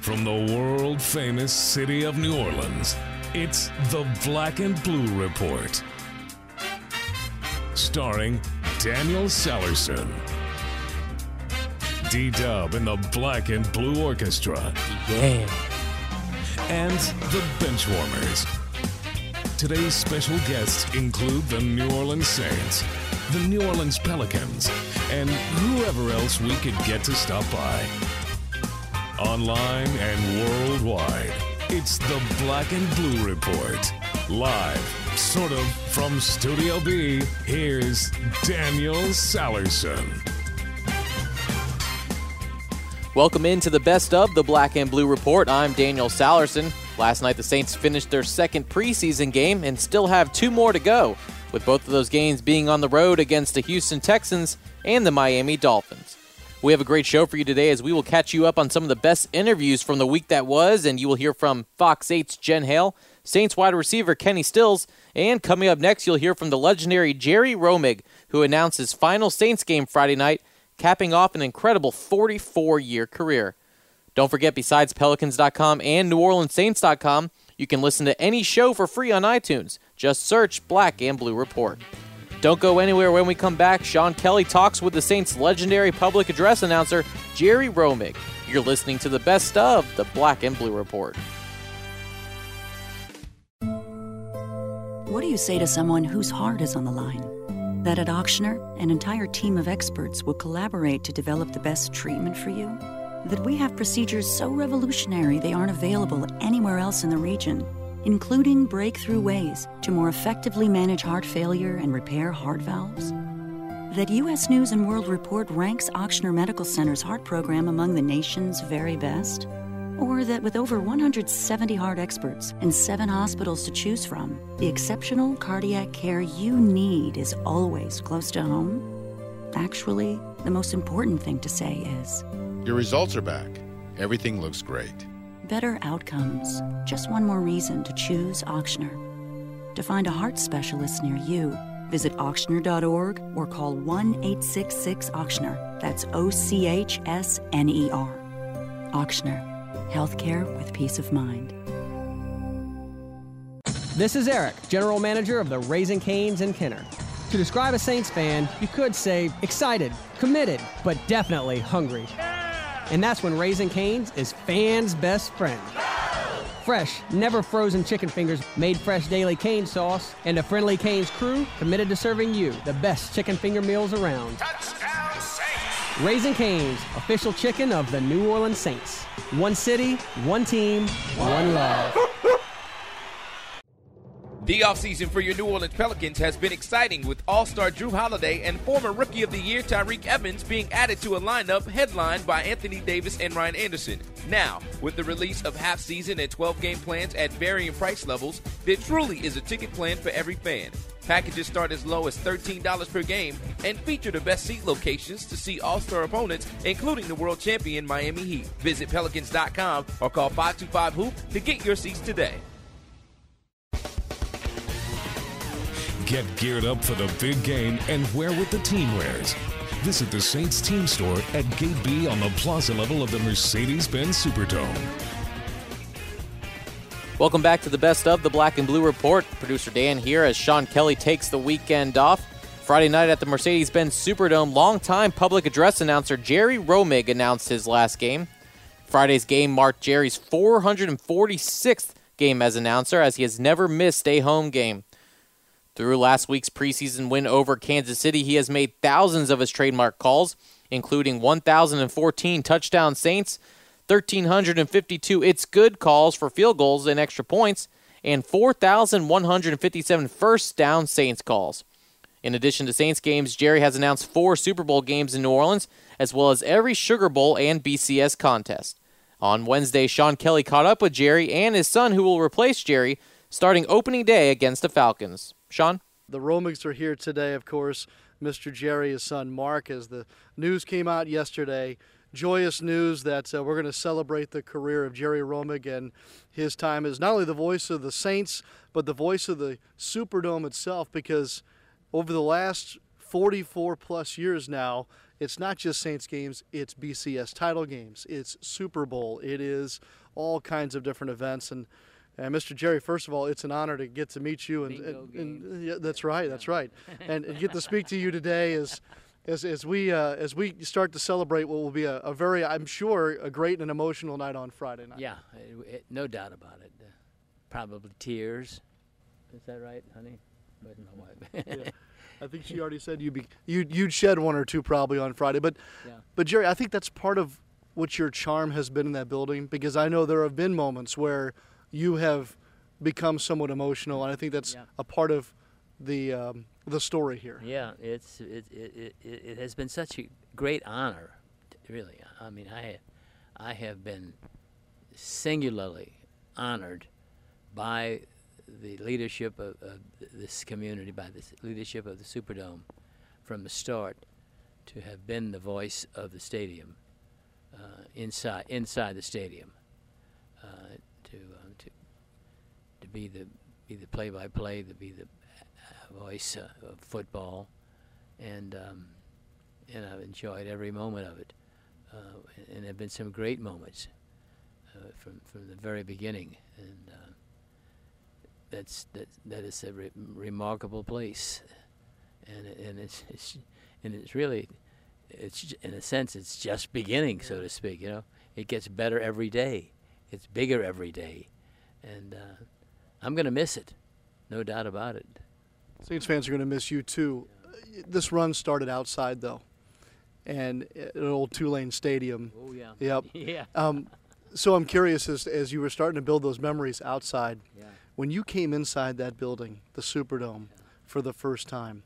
From 0.00 0.24
the 0.24 0.54
world 0.56 1.00
famous 1.00 1.52
city 1.52 2.04
of 2.04 2.16
New 2.16 2.34
Orleans, 2.34 2.96
it's 3.34 3.68
the 3.90 4.06
Black 4.24 4.58
and 4.58 4.82
Blue 4.82 5.06
Report. 5.22 5.82
Starring 7.74 8.40
Daniel 8.78 9.24
Sellerson. 9.24 10.08
D 12.10 12.30
Dub 12.30 12.74
and 12.74 12.86
the 12.86 12.96
Black 13.12 13.50
and 13.50 13.70
Blue 13.72 14.02
Orchestra. 14.02 14.72
Yeah. 15.06 15.46
And 16.70 16.98
the 17.30 17.44
Benchwarmers. 17.58 18.46
Today's 19.58 19.94
special 19.94 20.38
guests 20.48 20.92
include 20.94 21.46
the 21.48 21.60
New 21.60 21.90
Orleans 21.90 22.26
Saints, 22.26 22.84
the 23.32 23.40
New 23.40 23.62
Orleans 23.66 23.98
Pelicans, 23.98 24.70
and 25.10 25.28
whoever 25.28 26.10
else 26.10 26.40
we 26.40 26.54
could 26.56 26.78
get 26.86 27.04
to 27.04 27.12
stop 27.12 27.44
by. 27.52 27.84
Online 29.20 29.86
and 29.86 30.48
worldwide, 30.48 31.34
it's 31.68 31.98
the 31.98 32.22
Black 32.42 32.72
and 32.72 32.88
Blue 32.96 33.28
Report. 33.28 33.92
Live, 34.30 34.78
sort 35.14 35.52
of, 35.52 35.60
from 35.92 36.18
Studio 36.20 36.80
B, 36.80 37.20
here's 37.44 38.10
Daniel 38.44 38.94
Sallerson. 38.94 40.06
Welcome 43.14 43.44
into 43.44 43.68
the 43.68 43.80
best 43.80 44.14
of 44.14 44.34
the 44.34 44.42
Black 44.42 44.76
and 44.76 44.90
Blue 44.90 45.06
Report. 45.06 45.50
I'm 45.50 45.74
Daniel 45.74 46.08
Sallerson. 46.08 46.72
Last 46.96 47.20
night, 47.20 47.36
the 47.36 47.42
Saints 47.42 47.74
finished 47.74 48.10
their 48.10 48.22
second 48.22 48.70
preseason 48.70 49.30
game 49.30 49.64
and 49.64 49.78
still 49.78 50.06
have 50.06 50.32
two 50.32 50.50
more 50.50 50.72
to 50.72 50.78
go, 50.78 51.14
with 51.52 51.66
both 51.66 51.86
of 51.86 51.92
those 51.92 52.08
games 52.08 52.40
being 52.40 52.70
on 52.70 52.80
the 52.80 52.88
road 52.88 53.20
against 53.20 53.52
the 53.52 53.60
Houston 53.60 54.00
Texans 54.00 54.56
and 54.82 55.06
the 55.06 55.10
Miami 55.10 55.58
Dolphins. 55.58 56.16
We 56.62 56.72
have 56.72 56.80
a 56.82 56.84
great 56.84 57.06
show 57.06 57.24
for 57.24 57.38
you 57.38 57.44
today 57.44 57.70
as 57.70 57.82
we 57.82 57.90
will 57.90 58.02
catch 58.02 58.34
you 58.34 58.44
up 58.44 58.58
on 58.58 58.68
some 58.68 58.82
of 58.82 58.90
the 58.90 58.96
best 58.96 59.28
interviews 59.32 59.80
from 59.80 59.96
the 59.96 60.06
week 60.06 60.28
that 60.28 60.46
was, 60.46 60.84
and 60.84 61.00
you 61.00 61.08
will 61.08 61.14
hear 61.14 61.32
from 61.32 61.64
Fox 61.78 62.08
8's 62.08 62.36
Jen 62.36 62.64
Hale, 62.64 62.94
Saints 63.24 63.56
wide 63.56 63.74
receiver 63.74 64.14
Kenny 64.14 64.42
Stills, 64.42 64.86
and 65.14 65.42
coming 65.42 65.70
up 65.70 65.78
next, 65.78 66.06
you'll 66.06 66.16
hear 66.16 66.34
from 66.34 66.50
the 66.50 66.58
legendary 66.58 67.14
Jerry 67.14 67.54
Romig, 67.54 68.00
who 68.28 68.42
announced 68.42 68.76
his 68.76 68.92
final 68.92 69.30
Saints 69.30 69.64
game 69.64 69.86
Friday 69.86 70.16
night, 70.16 70.42
capping 70.76 71.14
off 71.14 71.34
an 71.34 71.40
incredible 71.40 71.92
44 71.92 72.78
year 72.78 73.06
career. 73.06 73.56
Don't 74.14 74.30
forget, 74.30 74.54
besides 74.54 74.92
Pelicans.com 74.92 75.80
and 75.82 76.12
NewOrleansSaints.com, 76.12 77.30
you 77.56 77.66
can 77.66 77.80
listen 77.80 78.04
to 78.04 78.20
any 78.20 78.42
show 78.42 78.74
for 78.74 78.86
free 78.86 79.10
on 79.10 79.22
iTunes. 79.22 79.78
Just 79.96 80.26
search 80.26 80.66
Black 80.68 81.00
and 81.00 81.18
Blue 81.18 81.34
Report. 81.34 81.78
Don't 82.40 82.60
go 82.60 82.78
anywhere 82.78 83.12
when 83.12 83.26
we 83.26 83.34
come 83.34 83.54
back. 83.54 83.84
Sean 83.84 84.14
Kelly 84.14 84.44
talks 84.44 84.80
with 84.80 84.94
the 84.94 85.02
Saints' 85.02 85.36
legendary 85.36 85.92
public 85.92 86.30
address 86.30 86.62
announcer, 86.62 87.04
Jerry 87.34 87.68
Romig. 87.68 88.16
You're 88.48 88.62
listening 88.62 88.98
to 89.00 89.08
the 89.08 89.18
best 89.18 89.56
of 89.56 89.86
the 89.96 90.04
Black 90.04 90.42
and 90.42 90.56
Blue 90.56 90.74
Report. 90.74 91.16
What 95.06 95.20
do 95.20 95.26
you 95.26 95.36
say 95.36 95.58
to 95.58 95.66
someone 95.66 96.04
whose 96.04 96.30
heart 96.30 96.60
is 96.62 96.76
on 96.76 96.84
the 96.84 96.92
line? 96.92 97.82
That 97.82 97.98
at 97.98 98.06
Ochsner, 98.06 98.58
an 98.80 98.90
entire 98.90 99.26
team 99.26 99.58
of 99.58 99.68
experts 99.68 100.22
will 100.22 100.34
collaborate 100.34 101.04
to 101.04 101.12
develop 101.12 101.52
the 101.52 101.60
best 101.60 101.92
treatment 101.92 102.36
for 102.36 102.50
you? 102.50 102.66
That 103.26 103.42
we 103.44 103.56
have 103.56 103.76
procedures 103.76 104.30
so 104.30 104.48
revolutionary 104.48 105.38
they 105.38 105.52
aren't 105.52 105.70
available 105.70 106.26
anywhere 106.40 106.78
else 106.78 107.04
in 107.04 107.10
the 107.10 107.18
region, 107.18 107.66
including 108.04 108.66
breakthrough 108.66 109.20
ways 109.20 109.68
to 109.82 109.90
more 109.90 110.08
effectively 110.08 110.68
manage 110.68 111.02
heart 111.02 111.24
failure 111.24 111.76
and 111.76 111.92
repair 111.92 112.32
heart 112.32 112.62
valves? 112.62 113.12
That 113.96 114.08
U.S. 114.10 114.48
News 114.48 114.72
and 114.72 114.86
World 114.86 115.08
Report 115.08 115.50
ranks 115.50 115.90
Ochsner 115.90 116.32
Medical 116.32 116.64
Center's 116.64 117.02
heart 117.02 117.24
program 117.24 117.68
among 117.68 117.94
the 117.94 118.02
nation's 118.02 118.60
very 118.60 118.96
best? 118.96 119.46
Or 119.98 120.24
that 120.24 120.42
with 120.42 120.56
over 120.56 120.78
170 120.78 121.74
heart 121.74 121.98
experts 121.98 122.54
and 122.60 122.74
seven 122.74 123.08
hospitals 123.08 123.64
to 123.64 123.70
choose 123.70 124.06
from, 124.06 124.40
the 124.58 124.68
exceptional 124.68 125.36
cardiac 125.36 125.92
care 125.92 126.20
you 126.20 126.56
need 126.56 127.16
is 127.16 127.34
always 127.44 128.00
close 128.00 128.30
to 128.30 128.42
home? 128.42 128.80
Actually, 129.54 130.20
the 130.44 130.50
most 130.50 130.72
important 130.72 131.20
thing 131.20 131.38
to 131.40 131.48
say 131.48 131.78
is 132.00 132.24
Your 132.64 132.76
results 132.76 133.16
are 133.16 133.20
back. 133.20 133.48
Everything 133.98 134.40
looks 134.40 134.62
great. 134.62 134.94
Better 135.50 135.80
outcomes. 135.82 136.62
Just 136.84 137.10
one 137.10 137.26
more 137.26 137.40
reason 137.40 137.82
to 137.82 137.92
choose 137.94 138.44
Ochsner. 138.44 138.94
To 139.74 139.82
find 139.82 140.06
a 140.06 140.10
heart 140.10 140.38
specialist 140.38 141.02
near 141.02 141.16
you, 141.16 141.58
visit 141.90 142.12
ochsner.org 142.18 143.20
or 143.34 143.48
call 143.48 143.74
1 143.74 144.14
866 144.14 145.10
Ochsner. 145.10 145.80
That's 145.80 146.06
O 146.12 146.30
C 146.30 146.68
H 146.68 147.00
S 147.04 147.40
N 147.52 147.68
E 147.68 147.90
R. 147.90 148.16
Ochsner. 148.92 149.44
Healthcare 149.90 150.46
with 150.56 150.72
peace 150.72 151.00
of 151.00 151.12
mind. 151.12 151.52
This 153.96 154.14
is 154.14 154.28
Eric, 154.28 154.54
General 154.68 155.00
Manager 155.00 155.40
of 155.40 155.48
the 155.48 155.58
Raising 155.58 155.98
Canes 155.98 156.42
in 156.42 156.54
Kenner. 156.54 156.86
To 157.30 157.36
describe 157.36 157.74
a 157.74 157.78
Saints 157.80 158.08
fan, 158.08 158.48
you 158.60 158.68
could 158.68 158.94
say 158.94 159.32
excited, 159.42 159.92
committed, 160.20 160.60
but 160.84 160.96
definitely 161.08 161.58
hungry. 161.58 162.06
And 162.90 163.02
that's 163.02 163.22
when 163.22 163.38
Raising 163.38 163.70
Canes 163.70 164.12
is 164.16 164.32
fans' 164.32 164.94
best 164.94 165.32
friend. 165.34 165.60
Fresh, 166.64 167.00
never 167.10 167.42
frozen 167.42 167.84
chicken 167.84 168.08
fingers, 168.08 168.40
made 168.56 168.76
fresh 168.76 169.06
daily 169.06 169.36
cane 169.36 169.64
sauce, 169.64 170.14
and 170.24 170.38
a 170.38 170.42
friendly 170.42 170.76
Canes 170.76 171.10
crew 171.10 171.46
committed 171.58 171.88
to 171.88 171.96
serving 171.96 172.34
you 172.34 172.52
the 172.64 172.74
best 172.74 173.14
chicken 173.14 173.36
finger 173.36 173.62
meals 173.62 173.92
around. 173.92 174.36
Raising 176.02 176.34
Canes, 176.34 176.80
official 176.96 177.32
chicken 177.32 177.72
of 177.72 177.90
the 177.90 178.00
New 178.00 178.28
Orleans 178.28 178.58
Saints. 178.58 179.04
One 179.32 179.54
city, 179.54 179.96
one 180.24 180.44
team, 180.44 180.88
one 181.16 181.54
love. 181.54 181.96
The 184.50 184.62
offseason 184.62 185.08
for 185.10 185.20
your 185.20 185.36
New 185.36 185.44
Orleans 185.44 185.74
Pelicans 185.74 186.18
has 186.18 186.36
been 186.36 186.50
exciting 186.50 187.06
with 187.06 187.22
All 187.28 187.46
Star 187.46 187.70
Jrue 187.70 187.92
Holiday 187.92 188.42
and 188.42 188.60
former 188.62 188.92
Rookie 188.92 189.22
of 189.22 189.30
the 189.30 189.38
Year 189.38 189.62
Tyreke 189.62 190.06
Evans 190.06 190.42
being 190.42 190.66
added 190.72 191.00
to 191.02 191.14
a 191.14 191.20
lineup 191.20 191.68
headlined 191.68 192.26
by 192.26 192.42
Anthony 192.42 192.80
Davis 192.80 193.20
and 193.20 193.32
Ryan 193.32 193.54
Anderson. 193.54 194.00
Now, 194.28 194.58
with 194.82 194.96
the 194.96 195.04
release 195.04 195.40
of 195.42 195.54
half 195.54 195.78
season 195.78 196.18
and 196.18 196.28
12 196.28 196.60
game 196.60 196.78
plans 196.78 197.14
at 197.14 197.32
varying 197.34 197.72
price 197.74 198.08
levels, 198.08 198.40
there 198.64 198.74
truly 198.74 199.24
is 199.24 199.36
a 199.36 199.40
ticket 199.40 199.72
plan 199.72 199.96
for 199.96 200.08
every 200.08 200.34
fan. 200.34 200.72
Packages 201.06 201.46
start 201.46 201.70
as 201.70 201.86
low 201.86 202.08
as 202.08 202.18
$13 202.18 202.92
per 202.92 203.04
game 203.04 203.36
and 203.62 203.78
feature 203.78 204.10
the 204.10 204.20
best 204.20 204.46
seat 204.46 204.66
locations 204.66 205.26
to 205.26 205.36
see 205.36 205.60
All 205.60 205.78
Star 205.78 206.02
opponents, 206.02 206.48
including 206.64 207.06
the 207.06 207.14
world 207.14 207.38
champion 207.38 207.86
Miami 207.86 208.24
Heat. 208.24 208.46
Visit 208.58 208.88
Pelicans.com 208.88 209.86
or 210.00 210.10
call 210.10 210.28
525 210.28 210.94
Hoop 210.94 211.14
to 211.30 211.38
get 211.38 211.64
your 211.64 211.76
seats 211.76 212.00
today. 212.00 212.34
Get 216.10 216.26
geared 216.36 216.64
up 216.64 216.84
for 216.84 216.96
the 216.96 217.06
big 217.20 217.40
game 217.44 217.78
and 217.88 218.04
wear 218.12 218.32
what 218.32 218.50
the 218.50 218.58
team 218.58 218.92
wears. 218.96 219.32
Visit 219.84 220.10
the 220.10 220.20
Saints 220.20 220.60
team 220.60 220.88
store 220.88 221.18
at 221.34 221.48
Gate 221.56 221.76
B 221.84 222.08
on 222.08 222.18
the 222.18 222.30
plaza 222.30 222.74
level 222.74 223.00
of 223.00 223.12
the 223.12 223.20
Mercedes 223.20 223.86
Benz 223.86 224.16
Superdome. 224.24 224.76
Welcome 227.20 227.42
back 227.42 227.60
to 227.60 227.68
the 227.68 227.78
best 227.78 228.08
of 228.08 228.24
the 228.24 228.28
Black 228.28 228.58
and 228.58 228.66
Blue 228.66 228.84
Report. 228.84 229.24
Producer 229.38 229.70
Dan 229.70 229.98
here 229.98 230.24
as 230.24 230.36
Sean 230.36 230.66
Kelly 230.66 230.96
takes 230.96 231.28
the 231.28 231.38
weekend 231.38 231.96
off. 231.96 232.26
Friday 232.64 232.88
night 232.88 233.08
at 233.08 233.20
the 233.20 233.26
Mercedes 233.26 233.70
Benz 233.70 233.94
Superdome, 233.94 234.52
longtime 234.52 235.12
public 235.12 235.46
address 235.46 235.80
announcer 235.80 236.16
Jerry 236.16 236.58
Romig 236.58 237.08
announced 237.08 237.48
his 237.48 237.68
last 237.68 238.00
game. 238.00 238.26
Friday's 238.84 239.24
game 239.24 239.52
marked 239.52 239.80
Jerry's 239.80 240.18
446th 240.18 241.90
game 242.16 242.42
as 242.42 242.56
announcer, 242.56 243.00
as 243.00 243.14
he 243.14 243.22
has 243.22 243.38
never 243.38 243.68
missed 243.68 244.08
a 244.08 244.18
home 244.18 244.50
game. 244.50 244.82
Through 245.80 245.96
last 245.96 246.28
week's 246.28 246.50
preseason 246.50 247.08
win 247.08 247.26
over 247.26 247.56
Kansas 247.56 247.98
City, 247.98 248.22
he 248.22 248.34
has 248.34 248.50
made 248.50 248.78
thousands 248.82 249.30
of 249.30 249.40
his 249.40 249.50
trademark 249.50 249.98
calls, 249.98 250.36
including 250.70 251.22
1,014 251.22 252.42
touchdown 252.42 252.94
Saints, 252.94 253.38
1,352 253.86 255.22
it's 255.22 255.46
good 255.46 255.78
calls 255.78 256.14
for 256.14 256.28
field 256.28 256.58
goals 256.58 256.86
and 256.86 257.00
extra 257.00 257.24
points, 257.24 257.66
and 258.04 258.26
4,157 258.26 260.08
first 260.08 260.54
down 260.54 260.86
Saints 260.86 261.22
calls. 261.22 261.64
In 262.22 262.34
addition 262.34 262.66
to 262.66 262.74
Saints 262.74 263.00
games, 263.00 263.34
Jerry 263.34 263.60
has 263.60 263.74
announced 263.74 264.12
four 264.12 264.36
Super 264.36 264.62
Bowl 264.62 264.82
games 264.82 265.14
in 265.14 265.22
New 265.22 265.30
Orleans, 265.30 265.66
as 265.98 266.12
well 266.12 266.28
as 266.28 266.42
every 266.42 266.74
Sugar 266.74 267.08
Bowl 267.08 267.38
and 267.38 267.64
BCS 267.64 268.18
contest. 268.18 268.78
On 269.18 269.46
Wednesday, 269.46 269.86
Sean 269.86 270.16
Kelly 270.16 270.42
caught 270.42 270.66
up 270.66 270.82
with 270.82 270.92
Jerry 270.92 271.32
and 271.32 271.54
his 271.54 271.68
son, 271.68 271.92
who 271.92 272.02
will 272.02 272.20
replace 272.20 272.62
Jerry, 272.62 272.98
starting 273.30 273.64
opening 273.66 274.04
day 274.04 274.30
against 274.30 274.60
the 274.60 274.68
Falcons. 274.68 275.32
Sean? 275.50 275.80
The 276.08 276.20
Romigs 276.20 276.64
are 276.64 276.72
here 276.72 276.94
today, 276.94 277.34
of 277.34 277.44
course. 277.44 277.88
Mr. 278.22 278.52
Jerry, 278.52 278.90
his 278.90 279.02
son 279.02 279.32
Mark, 279.32 279.68
as 279.68 279.88
the 279.88 280.06
news 280.36 280.64
came 280.64 280.86
out 280.86 281.08
yesterday. 281.08 281.76
Joyous 282.14 282.62
news 282.62 283.02
that 283.02 283.34
uh, 283.34 283.42
we're 283.42 283.54
going 283.54 283.66
to 283.66 283.72
celebrate 283.72 284.30
the 284.30 284.42
career 284.42 284.84
of 284.84 284.94
Jerry 284.94 285.20
Romig 285.20 285.66
and 285.66 285.90
his 286.30 286.54
time 286.54 286.86
as 286.86 287.00
not 287.00 287.12
only 287.12 287.24
the 287.24 287.34
voice 287.34 287.68
of 287.68 287.82
the 287.82 287.90
Saints, 287.90 288.42
but 288.72 288.86
the 288.86 288.92
voice 288.92 289.28
of 289.28 289.38
the 289.38 289.58
Superdome 289.76 290.46
itself, 290.46 290.90
because 290.92 291.42
over 291.92 292.12
the 292.12 292.22
last 292.22 292.78
44 292.98 293.74
plus 293.74 294.18
years 294.18 294.48
now, 294.48 294.86
it's 295.18 295.38
not 295.38 295.56
just 295.56 295.80
Saints 295.80 296.06
games, 296.06 296.44
it's 296.52 296.74
BCS 296.74 297.34
title 297.34 297.66
games, 297.66 298.06
it's 298.08 298.36
Super 298.40 298.86
Bowl, 298.86 299.20
it 299.20 299.40
is 299.40 299.80
all 300.14 300.40
kinds 300.40 300.76
of 300.76 300.84
different 300.84 301.10
events. 301.10 301.50
And, 301.50 301.66
and 302.18 302.34
Mr. 302.34 302.54
Jerry, 302.54 302.80
first 302.80 303.08
of 303.08 303.14
all, 303.14 303.26
it's 303.26 303.44
an 303.44 303.50
honor 303.50 303.76
to 303.76 303.86
get 303.86 304.10
to 304.10 304.20
meet 304.20 304.48
you. 304.48 304.64
And, 304.64 304.74
and, 304.80 305.14
and 305.14 305.64
yeah, 305.64 305.74
that's 305.80 306.04
right, 306.04 306.28
that's 306.28 306.48
right. 306.48 306.70
and, 307.00 307.24
and 307.24 307.38
get 307.38 307.52
to 307.52 307.60
speak 307.60 307.86
to 307.88 307.96
you 307.96 308.10
today 308.10 308.52
is. 308.52 308.80
As, 309.26 309.44
as 309.44 309.66
we 309.66 309.92
uh, 309.92 310.14
as 310.14 310.34
we 310.34 310.54
start 310.64 310.92
to 310.92 310.98
celebrate 310.98 311.44
what 311.44 311.58
will 311.58 311.70
be 311.70 311.84
a, 311.84 311.98
a, 311.98 312.14
very 312.14 312.42
I'm 312.42 312.64
sure 312.64 313.18
a 313.20 313.30
great 313.30 313.60
and 313.60 313.70
emotional 313.70 314.16
night 314.16 314.34
on 314.34 314.48
Friday 314.48 314.86
night. 314.86 314.98
Yeah, 314.98 315.16
it, 315.34 315.74
it, 315.74 315.84
no 315.90 316.06
doubt 316.06 316.32
about 316.32 316.58
it. 316.64 316.72
Uh, 316.80 316.86
probably 317.50 317.90
tears. 317.98 318.62
Is 319.34 319.42
that 319.44 319.60
right, 319.60 319.84
honey? 319.94 320.18
My 320.64 320.70
wife. 320.96 321.46
yeah. 321.46 321.70
I 322.22 322.26
think 322.26 322.44
she 322.44 322.60
already 322.60 322.78
said 322.78 323.00
you'd 323.00 323.14
be 323.14 323.26
you'd, 323.46 323.74
you'd 323.74 323.92
shed 323.92 324.18
one 324.18 324.34
or 324.34 324.44
two 324.44 324.62
probably 324.62 324.98
on 324.98 325.14
Friday. 325.14 325.38
But 325.38 325.56
yeah. 325.86 325.94
but 326.16 326.26
Jerry, 326.26 326.46
I 326.46 326.54
think 326.54 326.70
that's 326.70 326.88
part 326.88 327.18
of 327.18 327.40
what 327.74 327.98
your 327.98 328.10
charm 328.10 328.50
has 328.50 328.68
been 328.68 328.86
in 328.86 328.92
that 328.92 329.08
building 329.08 329.46
because 329.46 329.76
I 329.76 329.88
know 329.88 330.04
there 330.04 330.22
have 330.22 330.36
been 330.36 330.54
moments 330.54 330.98
where 330.98 331.32
you 331.70 331.96
have 331.96 332.36
become 332.82 333.18
somewhat 333.18 333.50
emotional, 333.50 334.02
and 334.02 334.12
I 334.12 334.16
think 334.16 334.32
that's 334.32 334.54
yeah. 334.54 334.64
a 334.78 334.84
part 334.84 335.10
of 335.10 335.32
the 335.78 336.12
um, 336.12 336.46
the 336.66 336.80
story 336.80 337.18
here. 337.18 337.40
Yeah, 337.44 337.72
it's 337.80 338.20
it, 338.20 338.44
it, 338.50 338.94
it, 339.02 339.24
it 339.24 339.38
has 339.38 339.54
been 339.54 339.68
such 339.68 339.98
a 339.98 340.08
great 340.36 340.62
honor, 340.66 341.18
really. 341.68 341.98
I 342.20 342.30
mean, 342.30 342.48
I 342.54 342.78
I 343.36 343.54
have 343.54 343.82
been 343.82 344.12
singularly 344.94 345.92
honored 346.36 346.86
by 347.54 348.00
the 348.62 348.76
leadership 348.78 349.38
of, 349.38 349.56
of, 349.62 349.78
this 350.12 350.44
community, 350.44 350.90
by 350.90 351.08
the 351.10 351.22
leadership 351.46 351.86
of 351.86 351.98
the 351.98 352.04
Superdome 352.04 352.60
from 353.22 353.44
the 353.44 353.48
start, 353.48 353.96
to 354.66 354.80
have 354.80 355.06
been 355.06 355.30
the 355.30 355.38
voice 355.38 355.86
of 355.94 356.12
the 356.12 356.20
stadium 356.20 356.76
uh, 357.54 357.84
inside 357.94 358.44
inside 358.48 358.96
the 358.96 359.02
stadium, 359.02 359.52
uh, 360.42 360.76
be 362.92 363.08
the 363.08 363.26
be 363.68 363.76
the 363.76 363.86
play-by-play, 363.86 364.62
to 364.62 364.74
be 364.74 364.90
the 364.90 365.04
uh, 365.04 366.04
voice 366.04 366.36
uh, 366.36 366.48
of 366.66 366.78
football, 366.80 367.48
and 368.18 368.54
um, 368.54 368.86
and 369.72 369.86
I've 369.86 370.00
enjoyed 370.00 370.46
every 370.46 370.70
moment 370.70 371.06
of 371.06 371.18
it, 371.18 371.32
uh, 371.92 371.96
and, 372.36 372.46
and 372.48 372.56
there 372.64 372.70
have 372.70 372.78
been 372.78 372.88
some 372.88 373.10
great 373.10 373.40
moments 373.40 373.88
from 374.98 375.20
from 375.24 375.48
the 375.48 375.56
very 375.56 375.82
beginning, 375.82 376.36
and 376.56 376.90
that's 378.50 378.86
that 378.92 379.08
that 379.24 379.44
is 379.44 379.64
a 379.64 379.72
re- 379.72 379.90
remarkable 380.14 380.84
place, 380.84 381.42
and 382.26 382.46
and 382.46 382.78
it's, 382.78 383.04
it's 383.08 383.38
and 383.84 383.94
it's 383.94 384.14
really 384.14 384.48
it's 385.08 385.54
in 385.62 385.72
a 385.72 385.80
sense 385.80 386.16
it's 386.16 386.36
just 386.36 386.72
beginning, 386.72 387.20
so 387.20 387.40
to 387.40 387.48
speak. 387.48 387.80
You 387.80 387.88
know, 387.88 388.04
it 388.36 388.48
gets 388.48 388.68
better 388.68 389.00
every 389.00 389.30
day. 389.30 389.70
It's 390.10 390.26
bigger 390.26 390.62
every 390.62 390.90
day, 390.90 391.28
and 391.82 392.14
uh, 392.14 392.44
I'm 393.02 393.14
going 393.14 393.24
to 393.24 393.30
miss 393.30 393.56
it, 393.56 393.74
no 394.28 394.42
doubt 394.42 394.66
about 394.66 394.96
it. 394.96 395.06
Saints 395.82 396.06
fans 396.06 396.28
are 396.28 396.30
going 396.30 396.40
to 396.40 396.46
miss 396.46 396.70
you 396.70 396.82
too. 396.82 397.26
This 397.86 398.12
run 398.12 398.34
started 398.34 398.68
outside 398.68 399.20
though, 399.20 399.40
and 400.26 400.66
at 400.76 400.94
an 400.94 401.08
old 401.08 401.32
Tulane 401.32 401.70
Stadium. 401.70 402.32
Oh 402.38 402.52
yeah. 402.52 402.72
Yep. 402.78 403.04
yeah. 403.14 403.44
Um, 403.54 403.88
so 404.34 404.54
I'm 404.54 404.64
curious 404.64 405.08
as 405.08 405.26
as 405.26 405.52
you 405.52 405.60
were 405.60 405.70
starting 405.70 405.96
to 405.96 406.02
build 406.02 406.22
those 406.22 406.38
memories 406.38 406.82
outside. 406.82 407.40
Yeah 407.58 407.64
when 408.00 408.10
you 408.10 408.24
came 408.24 408.54
inside 408.54 408.96
that 408.96 409.18
building, 409.18 409.60
the 409.74 409.82
Superdome, 409.82 410.46
for 410.86 411.02
the 411.02 411.12
first 411.12 411.48
time, 411.48 411.82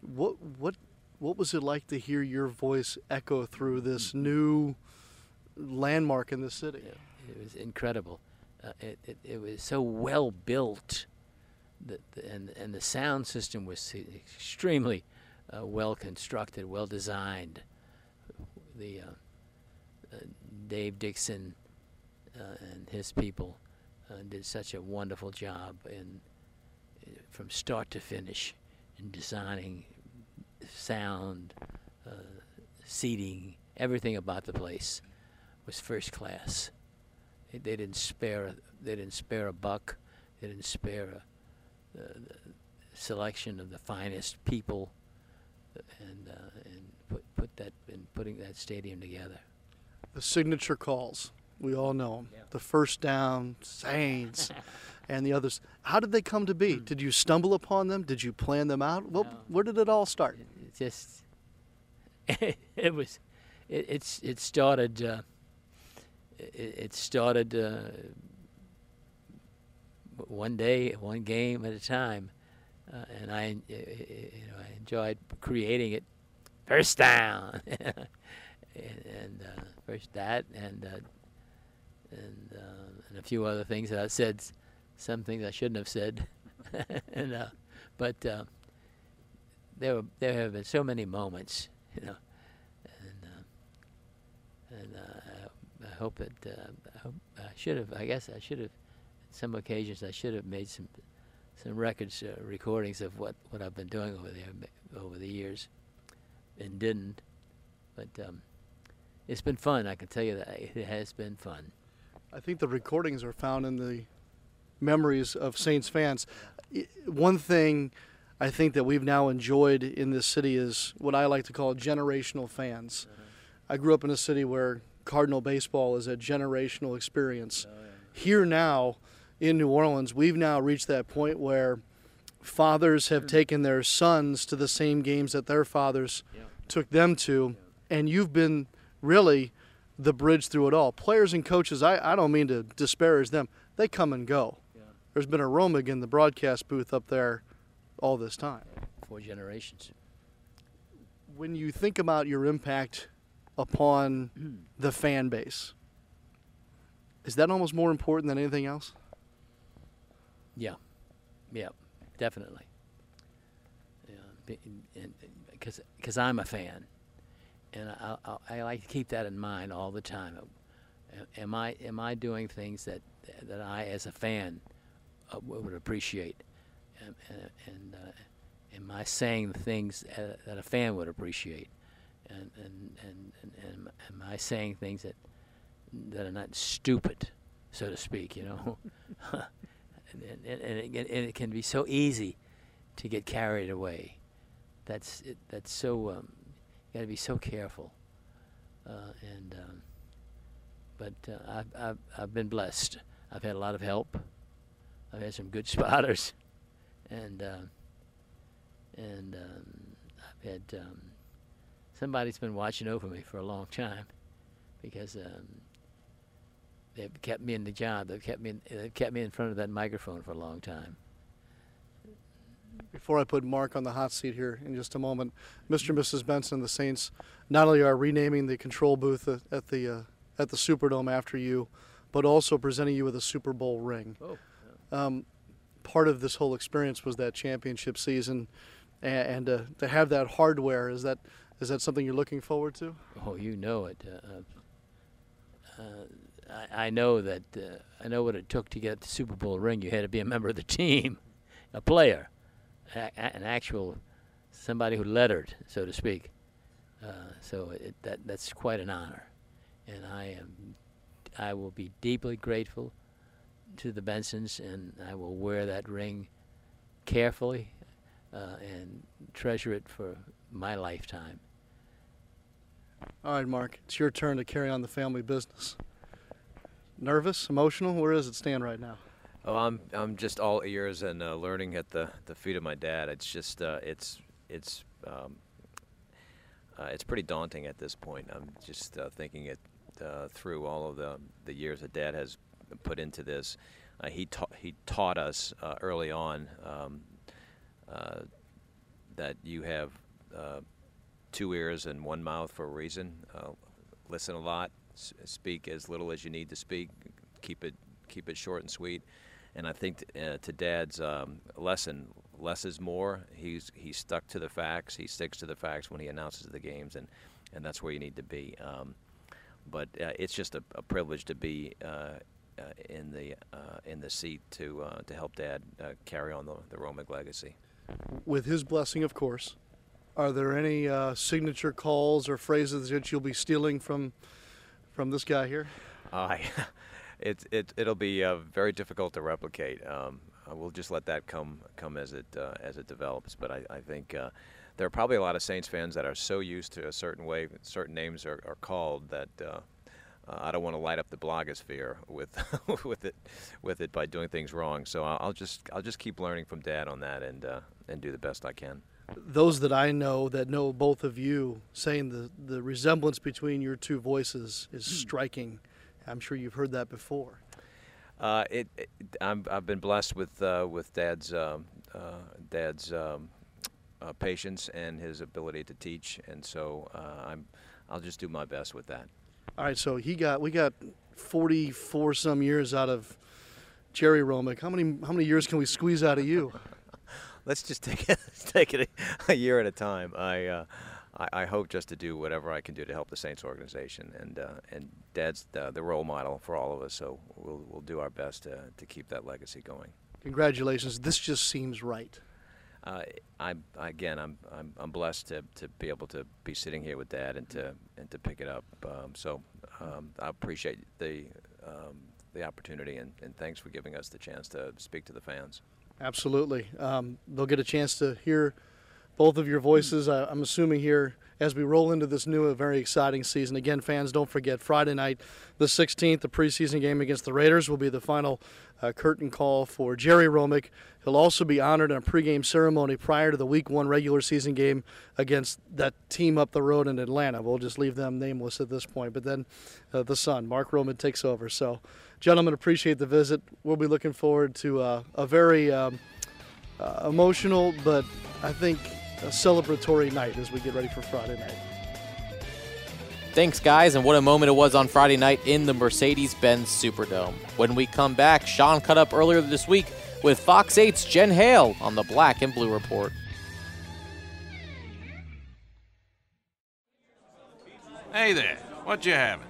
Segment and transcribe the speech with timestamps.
[0.00, 0.74] what what
[1.20, 4.74] what was it like to hear your voice echo through this new
[5.56, 6.78] landmark in the city?
[6.78, 6.98] It,
[7.28, 8.18] it was incredible.
[8.62, 11.06] Uh, it, it, it was so well built,
[11.86, 15.02] that the, and and the sound system was extremely
[15.56, 17.62] uh, well constructed, well designed.
[18.78, 20.18] The uh, uh
[20.68, 21.54] Dave Dixon
[22.38, 23.58] uh, and his people
[24.10, 26.20] uh, did such a wonderful job in
[27.30, 28.54] from start to finish
[28.98, 29.84] in designing
[30.74, 31.54] sound,
[32.84, 35.00] seating, everything about the place
[35.64, 36.70] was first class.
[37.52, 39.96] They, didn't spare they didn't spare a buck.
[40.40, 41.22] They didn't spare
[41.96, 42.34] a, the
[42.94, 44.92] selection of the finest people,
[46.00, 49.40] and uh, and put put that in putting that stadium together.
[50.14, 51.32] The signature calls.
[51.60, 52.28] We all know them.
[52.32, 52.40] Yeah.
[52.50, 54.50] The first down, Saints,
[55.10, 55.60] and the others.
[55.82, 56.76] How did they come to be?
[56.76, 56.84] Hmm.
[56.84, 58.02] Did you stumble upon them?
[58.02, 59.10] Did you plan them out?
[59.10, 59.30] Well, no.
[59.48, 60.38] where did it all start?
[60.40, 61.22] It, it just
[62.76, 63.18] it, was
[63.68, 65.22] it, it's it started uh,
[66.54, 67.90] it, it, started uh,
[70.16, 72.30] one day, one game at a time,
[72.92, 76.04] uh, and I you know I enjoyed creating it.
[76.66, 78.06] First down, and,
[78.74, 80.98] and uh, first that, and uh,
[82.12, 84.42] and uh, and a few other things that I said,
[84.96, 86.26] some things I shouldn't have said,
[87.12, 87.46] and uh,
[87.98, 88.44] but uh,
[89.78, 92.16] there were there have been so many moments, you know,
[92.84, 95.29] and uh, and uh,
[96.00, 98.70] hope that uh, I, hope I should have I guess I should have
[99.30, 100.88] some occasions I should have made some
[101.62, 104.48] some records recordings of what what I've been doing over there
[105.00, 105.68] over the years,
[106.58, 107.22] and didn't,
[107.94, 108.08] but.
[108.26, 108.42] Um,
[109.30, 109.86] it's been fun.
[109.86, 111.70] I can tell you that it has been fun.
[112.32, 114.02] I think the recordings are found in the
[114.80, 116.26] memories of Saints fans.
[117.06, 117.92] One thing
[118.40, 121.76] I think that we've now enjoyed in this city is what I like to call
[121.76, 123.06] generational fans.
[123.08, 123.22] Uh-huh.
[123.68, 127.66] I grew up in a city where Cardinal baseball is a generational experience.
[127.68, 127.88] Oh, yeah.
[128.12, 128.98] Here now
[129.40, 131.80] in New Orleans, we've now reached that point where
[132.40, 133.28] fathers have hmm.
[133.28, 136.42] taken their sons to the same games that their fathers yeah.
[136.68, 137.56] took them to,
[137.90, 137.98] yeah.
[137.98, 138.68] and you've been
[139.02, 139.52] really
[139.98, 140.92] the bridge through it all.
[140.92, 144.58] Players and coaches, I, I don't mean to disparage them, they come and go.
[144.76, 144.82] Yeah.
[145.12, 147.42] There's been a Romig in the broadcast booth up there
[147.98, 148.62] all this time.
[149.08, 149.90] Four generations.
[151.36, 153.08] When you think about your impact
[153.58, 154.30] upon
[154.78, 155.74] the fan base,
[157.24, 158.92] is that almost more important than anything else?
[160.56, 160.74] Yeah,
[161.52, 161.68] yeah,
[162.18, 162.64] definitely.
[164.08, 165.06] Yeah,
[165.52, 166.86] because because I'm a fan,
[167.72, 170.38] and I, I, I, like to keep that in mind all the time.
[171.36, 173.00] Am I am I doing things that
[173.42, 174.60] that I, as a fan,
[175.32, 176.36] uh, would appreciate,
[177.00, 177.14] and,
[177.66, 181.68] and uh, am I saying the things that a fan would appreciate?
[182.30, 182.96] And and,
[183.42, 185.16] and, and, am I saying things that
[186.10, 187.30] that are not stupid,
[187.72, 188.36] so to speak?
[188.36, 188.78] You know,
[189.32, 192.36] and, and, and, it, can be so easy
[192.96, 194.18] to get carried away.
[194.86, 196.32] That's that's so um,
[196.92, 197.92] you got to be so careful,
[198.86, 199.82] uh, and um,
[200.98, 202.98] but uh, I've, I've I've been blessed.
[203.32, 204.18] I've had a lot of help.
[205.12, 206.32] I've had some good spotters,
[207.10, 207.66] and uh,
[208.96, 211.00] and um, I've had um,
[212.00, 214.06] somebody's been watching over me for a long time
[214.80, 215.60] because um,
[216.96, 218.08] they've kept me in the job.
[218.08, 220.60] They've kept me in, they've kept me in front of that microphone for a long
[220.60, 220.96] time.
[222.90, 225.34] Before I put Mark on the hot seat here in just a moment,
[225.70, 225.90] Mr.
[225.90, 226.24] and Mrs.
[226.24, 227.10] Benson, the Saints
[227.50, 230.00] not only are renaming the control booth at, at the uh,
[230.38, 231.68] at the Superdome after you,
[232.12, 234.16] but also presenting you with a Super Bowl ring.
[234.22, 234.38] Oh.
[234.90, 235.26] Um,
[235.82, 238.48] part of this whole experience was that championship season,
[239.02, 241.18] and, and uh, to have that hardware is that
[241.60, 242.94] is that something you're looking forward to?
[243.26, 244.02] Oh, you know it.
[244.06, 245.84] Uh, uh,
[246.72, 247.42] I, I know that.
[247.56, 249.82] Uh, I know what it took to get the Super Bowl ring.
[249.82, 251.18] You had to be a member of the team,
[251.74, 252.30] a player,
[252.94, 253.98] a, a- an actual
[254.50, 256.30] somebody who lettered, so to speak.
[257.04, 259.26] Uh, so it, that that's quite an honor,
[259.86, 260.74] and I am.
[261.38, 262.92] I will be deeply grateful
[263.78, 266.26] to the Bensons, and I will wear that ring
[267.06, 267.72] carefully
[268.34, 270.16] uh, and treasure it for
[270.50, 271.38] my lifetime.
[273.22, 275.76] All right, Mark, it's your turn to carry on the family business.
[276.98, 277.94] Nervous, emotional?
[277.94, 278.96] Where does it stand right now?
[279.44, 282.74] Oh, I'm I'm just all ears and uh, learning at the, the feet of my
[282.74, 283.08] dad.
[283.08, 285.36] It's just uh, it's it's um,
[286.78, 288.28] uh, it's pretty daunting at this point.
[288.34, 289.58] I'm just uh, thinking it
[290.02, 292.36] uh, through all of the the years that Dad has
[292.82, 293.56] put into this.
[294.02, 297.00] Uh, he taught he taught us early on um,
[299.16, 299.92] that you have
[301.32, 303.12] two ears and one mouth for a reason.
[303.34, 303.50] Uh,
[304.08, 306.88] listen a lot, s- speak as little as you need to speak.
[307.42, 307.74] Keep it
[308.08, 309.02] keep it short and sweet.
[309.56, 312.08] And I think t- uh, to Dad's um, lesson,
[312.38, 313.26] less is more.
[313.34, 314.96] He's he's stuck to the facts.
[314.96, 317.06] He sticks to the facts when he announces the games, and,
[317.52, 318.54] and that's where you need to be.
[318.62, 318.94] Um,
[319.70, 321.88] but uh, it's just a, a privilege to be uh,
[322.58, 325.62] uh, in the uh, in the seat to to help Dad
[326.04, 327.54] carry on the the Romig legacy.
[328.24, 329.56] With his blessing, of course.
[330.20, 334.12] Are there any uh, signature calls or phrases that you'll be stealing from
[334.92, 335.66] from this guy here?
[336.12, 336.42] I,
[337.18, 339.80] it it it'll be uh, very difficult to replicate.
[339.86, 343.34] Um, uh, we'll just let that come come as it uh, as it develops.
[343.34, 344.28] But I, I think uh,
[344.76, 347.24] there are probably a lot of Saints fans that are so used to a certain
[347.24, 349.30] way certain names are, are called that.
[349.40, 349.60] Uh,
[350.28, 352.28] uh, I don't want to light up the blogosphere with
[352.84, 353.16] with it
[353.62, 354.84] with it by doing things wrong.
[354.84, 358.02] So I'll, I'll just I'll just keep learning from Dad on that and uh, and
[358.02, 358.82] do the best I can.
[359.16, 363.76] Those that I know that know both of you saying the, the resemblance between your
[363.76, 365.60] two voices is striking.
[366.06, 367.40] I'm sure you've heard that before.
[368.20, 368.88] Uh, it, it
[369.20, 371.64] I'm, I've been blessed with uh, with Dad's um,
[371.94, 372.18] uh,
[372.50, 373.28] Dad's um,
[374.02, 377.46] uh, patience and his ability to teach, and so uh, I'm
[377.88, 379.06] I'll just do my best with that.
[379.56, 380.74] All right, so he got we got
[381.16, 383.16] 44 some years out of
[383.92, 384.60] Jerry Romig.
[384.60, 386.52] How many how many years can we squeeze out of you?
[387.44, 388.88] Let's just take it let's take it
[389.28, 390.12] a, a year at a time.
[390.16, 390.64] I, uh,
[391.16, 394.12] I I hope just to do whatever I can do to help the Saints organization,
[394.18, 396.94] and uh, and Dad's the, the role model for all of us.
[396.94, 399.90] So we'll we'll do our best to to keep that legacy going.
[400.22, 401.00] Congratulations.
[401.00, 402.18] This just seems right.
[402.84, 403.02] Uh,
[403.38, 404.18] I'm again.
[404.18, 407.48] I'm, I'm I'm blessed to, to be able to be sitting here with Dad and
[407.50, 408.64] to and to pick it up.
[408.84, 409.42] Um, so
[409.80, 411.26] um, I appreciate the
[411.66, 411.96] um,
[412.32, 415.62] the opportunity and, and thanks for giving us the chance to speak to the fans.
[416.00, 416.68] Absolutely.
[416.78, 418.54] Um, they'll get a chance to hear
[419.16, 420.08] both of your voices.
[420.08, 423.56] I'm assuming here as we roll into this new, very exciting season.
[423.56, 425.20] Again, fans, don't forget Friday night,
[425.56, 428.40] the 16th, the preseason game against the Raiders will be the final
[428.82, 430.66] uh, curtain call for Jerry Romig.
[431.04, 434.52] He'll also be honored in a pregame ceremony prior to the Week One regular season
[434.52, 434.84] game
[435.16, 437.40] against that team up the road in Atlanta.
[437.40, 439.14] We'll just leave them nameless at this point.
[439.14, 439.46] But then
[439.94, 441.48] uh, the son, Mark Romig, takes over.
[441.48, 441.80] So,
[442.20, 443.42] gentlemen, appreciate the visit.
[443.64, 445.98] We'll be looking forward to uh, a very um,
[446.78, 448.04] uh, emotional, but
[448.42, 448.78] I think
[449.22, 451.54] a celebratory night as we get ready for Friday night.
[453.32, 456.68] Thanks, guys, and what a moment it was on Friday night in the Mercedes Benz
[456.68, 457.34] Superdome.
[457.56, 459.86] When we come back, Sean cut up earlier this week
[460.24, 463.12] with Fox 8's Jen Hale on the Black and Blue Report.
[468.12, 469.49] Hey there, what you having?